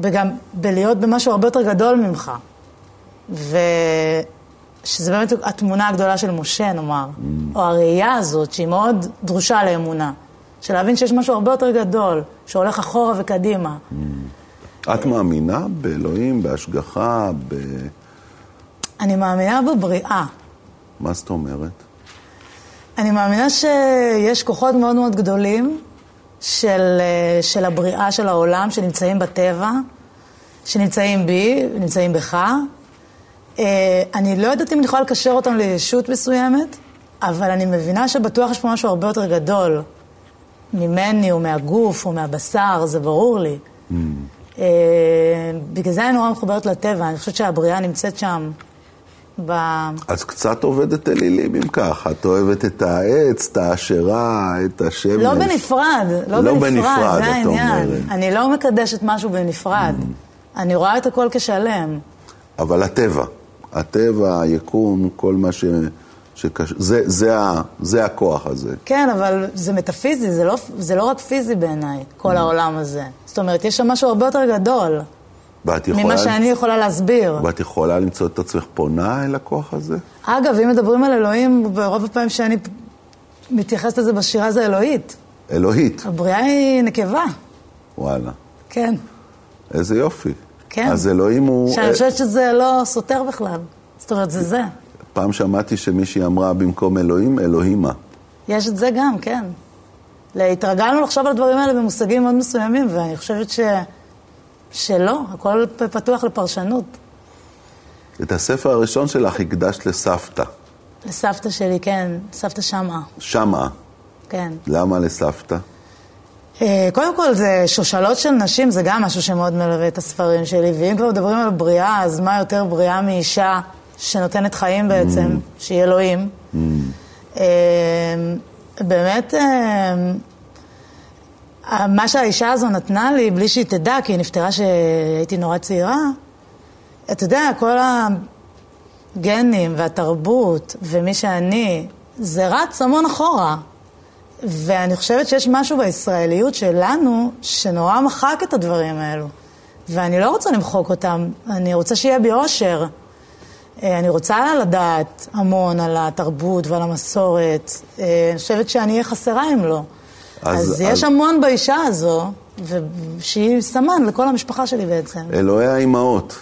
גם 0.02 0.30
בלהיות 0.54 1.00
במשהו 1.00 1.32
הרבה 1.32 1.48
יותר 1.48 1.62
גדול 1.62 1.96
ממך. 1.96 2.32
ושזה 3.30 5.12
באמת 5.12 5.34
התמונה 5.44 5.88
הגדולה 5.88 6.18
של 6.18 6.32
משה, 6.32 6.74
נאמר, 6.74 7.06
mm. 7.06 7.56
או 7.56 7.62
הראייה 7.62 8.14
הזאת, 8.14 8.54
שהיא 8.54 8.68
מאוד 8.68 9.06
דרושה 9.24 9.64
לאמונה. 9.64 10.14
של 10.62 10.74
להבין 10.74 10.96
שיש 10.96 11.12
משהו 11.12 11.34
הרבה 11.34 11.52
יותר 11.52 11.72
גדול, 11.72 12.24
שהולך 12.46 12.80
אחורה 12.80 13.14
וקדימה. 13.20 13.78
את 14.94 15.06
מאמינה 15.06 15.66
באלוהים, 15.82 16.44
בהשגחה, 16.44 17.32
ב... 17.48 17.56
אני 19.00 19.16
מאמינה 19.16 19.62
בבריאה. 19.62 20.26
מה 21.00 21.14
זאת 21.14 21.30
אומרת? 21.30 21.72
אני 22.98 23.12
מאמינה 23.12 23.50
שיש 23.50 24.44
כוחות 24.44 24.76
מאוד 24.76 24.96
מאוד 24.96 25.16
גדולים 25.16 25.82
של, 26.44 27.02
של 27.42 27.66
הבריאה 27.66 28.12
של 28.12 28.28
העולם, 28.28 28.72
שנמצאים 28.72 29.20
בטבע, 29.20 29.72
שנמצאים 30.66 31.26
בי, 31.26 31.64
נמצאים 31.80 32.14
בך. 32.14 32.48
אה, 33.60 34.04
אני 34.16 34.36
לא 34.36 34.48
יודעת 34.48 34.74
אם 34.74 34.78
אני 34.78 34.86
יכולה 34.86 35.02
לקשר 35.02 35.32
אותם 35.32 35.56
לישות 35.56 36.10
מסוימת, 36.10 36.78
אבל 37.22 37.52
אני 37.52 37.66
מבינה 37.66 38.08
שבטוח 38.08 38.52
יש 38.52 38.60
פה 38.60 38.68
משהו 38.68 38.90
הרבה 38.90 39.08
יותר 39.08 39.26
גדול. 39.26 39.82
ממני 40.74 41.32
או 41.32 41.40
מהגוף 41.40 42.06
או 42.06 42.12
מהבשר, 42.12 42.86
זה 42.86 43.00
ברור 43.00 43.40
לי. 43.40 43.58
Mm. 43.92 43.96
אה, 44.60 44.66
בגלל 45.74 45.94
זה 45.94 46.06
אני 46.10 46.18
נורא 46.18 46.30
מחוברת 46.32 46.66
לטבע, 46.66 47.10
אני 47.10 47.18
חושבת 47.18 47.36
שהבריאה 47.36 47.80
נמצאת 47.80 48.18
שם. 48.18 48.52
ב... 49.46 49.52
אז 50.08 50.24
קצת 50.24 50.64
עובדת 50.64 51.10
אלילים 51.10 51.56
אם 51.56 51.68
ככה, 51.68 52.12
את 52.12 52.26
אוהבת 52.26 52.66
את 52.66 52.82
העץ, 52.82 53.50
את 53.52 53.58
העשרה, 53.58 54.56
את 54.66 54.82
השמש. 54.82 55.24
לא 55.24 55.34
בנפרד, 55.34 56.06
לא, 56.28 56.44
לא 56.44 56.54
בנפרד, 56.54 56.70
בנפרד, 56.72 57.24
זה 57.24 57.32
העניין. 57.32 57.90
אני 58.12 58.32
לא 58.32 58.50
מקדשת 58.54 59.00
משהו 59.02 59.30
בנפרד, 59.30 59.96
mm. 60.00 60.60
אני 60.60 60.76
רואה 60.76 60.98
את 60.98 61.06
הכל 61.06 61.28
כשלם. 61.32 62.00
אבל 62.60 62.84
הטבע, 62.84 63.26
הטבע, 63.74 64.42
היקום, 64.42 65.10
כל 65.16 65.34
מה 65.34 65.52
ש... 65.52 65.66
שקש... 66.36 66.74
זה, 66.78 67.02
זה, 67.06 67.38
ה... 67.38 67.62
זה 67.82 68.06
הכוח 68.06 68.48
הזה. 68.48 68.76
כן, 68.86 69.10
אבל 69.14 69.46
זה 69.54 69.74
מטאפיזי, 69.74 70.32
זה 70.32 70.44
לא, 70.44 70.56
זה 70.78 70.96
לא 70.96 71.04
רק 71.04 71.20
פיזי 71.20 71.56
בעיניי, 71.56 72.04
כל 72.18 72.36
mm. 72.36 72.40
העולם 72.40 72.78
הזה. 72.78 73.04
זאת 73.26 73.40
אומרת, 73.40 73.66
יש 73.66 73.78
שם 73.78 73.88
משהו 73.88 74.10
הרבה 74.10 74.26
יותר 74.26 74.46
גדול. 74.54 75.00
ואת 75.66 75.88
יכולה... 75.88 76.04
ממה 76.04 76.18
שאני 76.18 76.46
יכולה 76.46 76.78
להסביר. 76.78 77.40
ואת 77.44 77.60
יכולה 77.60 78.00
למצוא 78.00 78.28
את 78.28 78.40
עצמך 78.40 78.66
פונה 78.74 79.26
אל 79.26 79.36
הכוח 79.36 79.74
הזה? 79.74 79.98
אגב, 80.24 80.56
אם 80.64 80.70
מדברים 80.70 81.04
על 81.04 81.12
אלוהים, 81.12 81.74
ברוב 81.74 82.06
הפעמים 82.06 82.30
שאני 82.30 82.58
מתייחסת 83.52 83.98
לזה 83.98 84.14
בשירה 84.14 84.52
זה 84.52 84.66
אלוהית. 84.66 85.16
אלוהית. 85.52 86.04
הבריאה 86.06 86.38
היא 86.38 86.82
נקבה. 86.82 87.24
וואלה. 87.98 88.32
כן. 88.70 88.96
איזה 89.74 89.98
יופי. 89.98 90.34
כן. 90.70 90.88
אז 90.92 91.08
אלוהים 91.08 91.44
הוא... 91.44 91.74
שאני 91.74 91.94
חושבת 91.94 92.18
שזה 92.18 92.52
לא 92.54 92.82
סותר 92.86 93.24
בכלל. 93.24 93.60
זאת 94.00 94.12
אומרת, 94.12 94.32
זה 94.32 94.44
זה. 94.44 94.62
פעם 95.14 95.34
שמעתי 95.34 95.78
שמישהי 95.78 96.26
אמרה 96.26 96.54
במקום 96.54 96.98
אלוהים, 96.98 97.40
אלוהימה. 97.40 97.92
יש 98.48 98.68
את 98.68 98.78
זה 98.78 98.90
גם, 98.96 99.18
כן. 99.22 99.44
התרגלנו 100.36 101.02
לחשוב 101.02 101.26
על 101.26 101.32
הדברים 101.32 101.58
האלה 101.58 101.74
במושגים 101.74 102.24
מאוד 102.24 102.36
מסוימים, 102.36 102.88
ואני 102.90 103.18
חושבת 103.18 103.50
ש... 103.50 103.60
שלא, 104.74 105.20
הכל 105.34 105.66
פתוח 105.92 106.24
לפרשנות. 106.24 106.84
את 108.22 108.32
הספר 108.32 108.70
הראשון 108.70 109.08
שלך 109.08 109.40
הקדשת 109.40 109.86
לסבתא. 109.86 110.44
לסבתא 111.06 111.50
שלי, 111.50 111.80
כן, 111.80 112.12
סבתא 112.34 112.62
שמעה. 112.62 113.02
שמעה. 113.20 113.68
כן. 114.30 114.54
למה 114.68 115.00
לסבתא? 115.00 115.58
אה, 116.62 116.90
קודם 116.94 117.16
כל, 117.16 117.34
זה 117.34 117.64
שושלות 117.68 118.18
של 118.18 118.32
נשים, 118.32 118.72
זה 118.72 118.82
גם 118.84 119.02
משהו 119.02 119.22
שמאוד 119.22 119.54
מלווה 119.54 119.88
את 119.88 119.98
הספרים 119.98 120.46
שלי, 120.46 120.72
ואם 120.80 120.98
כבר 120.98 121.10
מדברים 121.10 121.38
על 121.38 121.50
בריאה, 121.50 122.04
אז 122.04 122.20
מה 122.20 122.40
יותר 122.40 122.66
בריאה 122.66 123.02
מאישה 123.02 123.60
שנותנת 123.98 124.56
חיים 124.56 124.88
בעצם, 124.88 125.38
mm. 125.38 125.64
שהיא 125.64 125.84
אלוהים. 125.84 126.30
Mm. 126.54 126.58
אה, 127.38 127.44
באמת, 128.82 129.34
אה, 129.34 129.96
מה 131.72 132.08
שהאישה 132.08 132.52
הזו 132.52 132.70
נתנה 132.70 133.12
לי, 133.12 133.32
בלי 133.32 133.48
שהיא 133.48 133.66
תדע, 133.66 133.98
כי 134.04 134.12
היא 134.12 134.20
נפטרה 134.20 134.50
כשהייתי 134.50 135.38
נורא 135.38 135.58
צעירה, 135.58 135.98
אתה 137.12 137.24
יודע, 137.24 137.50
כל 137.60 137.78
הגנים 139.18 139.74
והתרבות 139.78 140.76
ומי 140.82 141.14
שאני, 141.14 141.88
זה 142.18 142.48
רץ 142.48 142.82
המון 142.82 143.06
אחורה. 143.06 143.58
ואני 144.44 144.96
חושבת 144.96 145.28
שיש 145.28 145.48
משהו 145.52 145.78
בישראליות 145.78 146.56
שלנו 146.56 147.32
שנורא 147.42 148.02
מחק 148.02 148.40
את 148.44 148.54
הדברים 148.54 148.98
האלו. 148.98 149.28
ואני 149.90 150.20
לא 150.20 150.30
רוצה 150.30 150.52
למחוק 150.52 150.90
אותם, 150.90 151.30
אני 151.50 151.74
רוצה 151.74 151.96
שיהיה 151.96 152.20
בי 152.20 152.32
אושר. 152.32 152.86
אה, 153.84 154.00
אני 154.00 154.10
רוצה 154.10 154.56
לדעת 154.62 155.28
המון 155.34 155.80
על 155.80 155.96
התרבות 156.00 156.68
ועל 156.68 156.82
המסורת. 156.82 157.72
אה, 158.00 158.30
אני 158.32 158.40
חושבת 158.40 158.70
שאני 158.70 158.92
אהיה 158.92 159.04
חסרה 159.04 159.54
אם 159.54 159.66
לא. 159.66 159.82
אז, 160.46 160.72
אז 160.72 160.82
יש 160.82 161.04
המון 161.04 161.42
באישה 161.42 161.76
הזו, 161.76 162.32
שהיא 163.20 163.62
סמן 163.62 164.06
לכל 164.08 164.28
המשפחה 164.28 164.68
שלי 164.68 164.86
בעצם. 164.86 165.20
אלוהי 165.34 165.68
האימהות. 165.68 166.36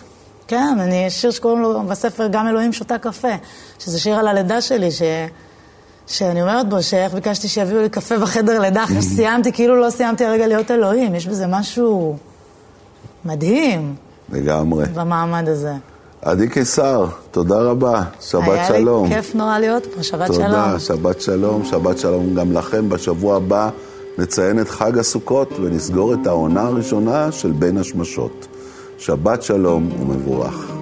כן, 0.47 0.77
אני, 0.79 1.05
יש 1.05 1.21
שיר 1.21 1.31
שקוראים 1.31 1.61
לו 1.61 1.83
בספר 1.83 2.27
גם 2.27 2.47
אלוהים 2.47 2.73
שותה 2.73 2.97
קפה, 2.97 3.35
שזה 3.79 3.99
שיר 3.99 4.15
על 4.15 4.27
הלידה 4.27 4.61
שלי, 4.61 4.91
ש... 4.91 5.01
שאני 6.07 6.41
אומרת 6.41 6.69
בו 6.69 6.83
שאיך 6.83 7.13
ביקשתי 7.13 7.47
שיביאו 7.47 7.81
לי 7.81 7.89
קפה 7.89 8.19
בחדר 8.19 8.59
לידה 8.59 8.83
אחרי 8.83 9.01
שסיימתי, 9.11 9.51
כאילו 9.51 9.75
לא 9.75 9.89
סיימתי 9.89 10.25
הרגע 10.25 10.47
להיות 10.47 10.71
אלוהים, 10.71 11.15
יש 11.15 11.27
בזה 11.27 11.47
משהו 11.47 12.17
מדהים. 13.25 13.95
לגמרי. 14.31 14.85
במעמד 14.93 15.49
הזה. 15.49 15.73
עדי 16.21 16.49
קיסר, 16.49 17.05
תודה 17.31 17.59
רבה, 17.59 18.03
שבת 18.21 18.47
היה 18.47 18.67
שלום. 18.67 19.05
היה 19.05 19.15
לי 19.15 19.21
כיף 19.21 19.35
נורא 19.35 19.59
להיות 19.59 19.85
פה, 19.95 20.03
שבת 20.03 20.27
תודה, 20.27 20.39
שלום. 20.39 20.65
תודה, 20.65 20.79
שבת 20.79 21.21
שלום, 21.21 21.65
שבת 21.65 21.97
שלום 21.97 22.35
גם 22.35 22.51
לכם. 22.51 22.89
בשבוע 22.89 23.35
הבא 23.35 23.69
נציין 24.17 24.59
את 24.59 24.69
חג 24.69 24.97
הסוכות 24.97 25.49
ונסגור 25.61 26.13
את 26.13 26.27
העונה 26.27 26.61
הראשונה 26.61 27.31
של 27.31 27.51
בין 27.51 27.77
השמשות. 27.77 28.47
שבת 28.97 29.43
שלום 29.43 29.89
ומבורך. 30.01 30.80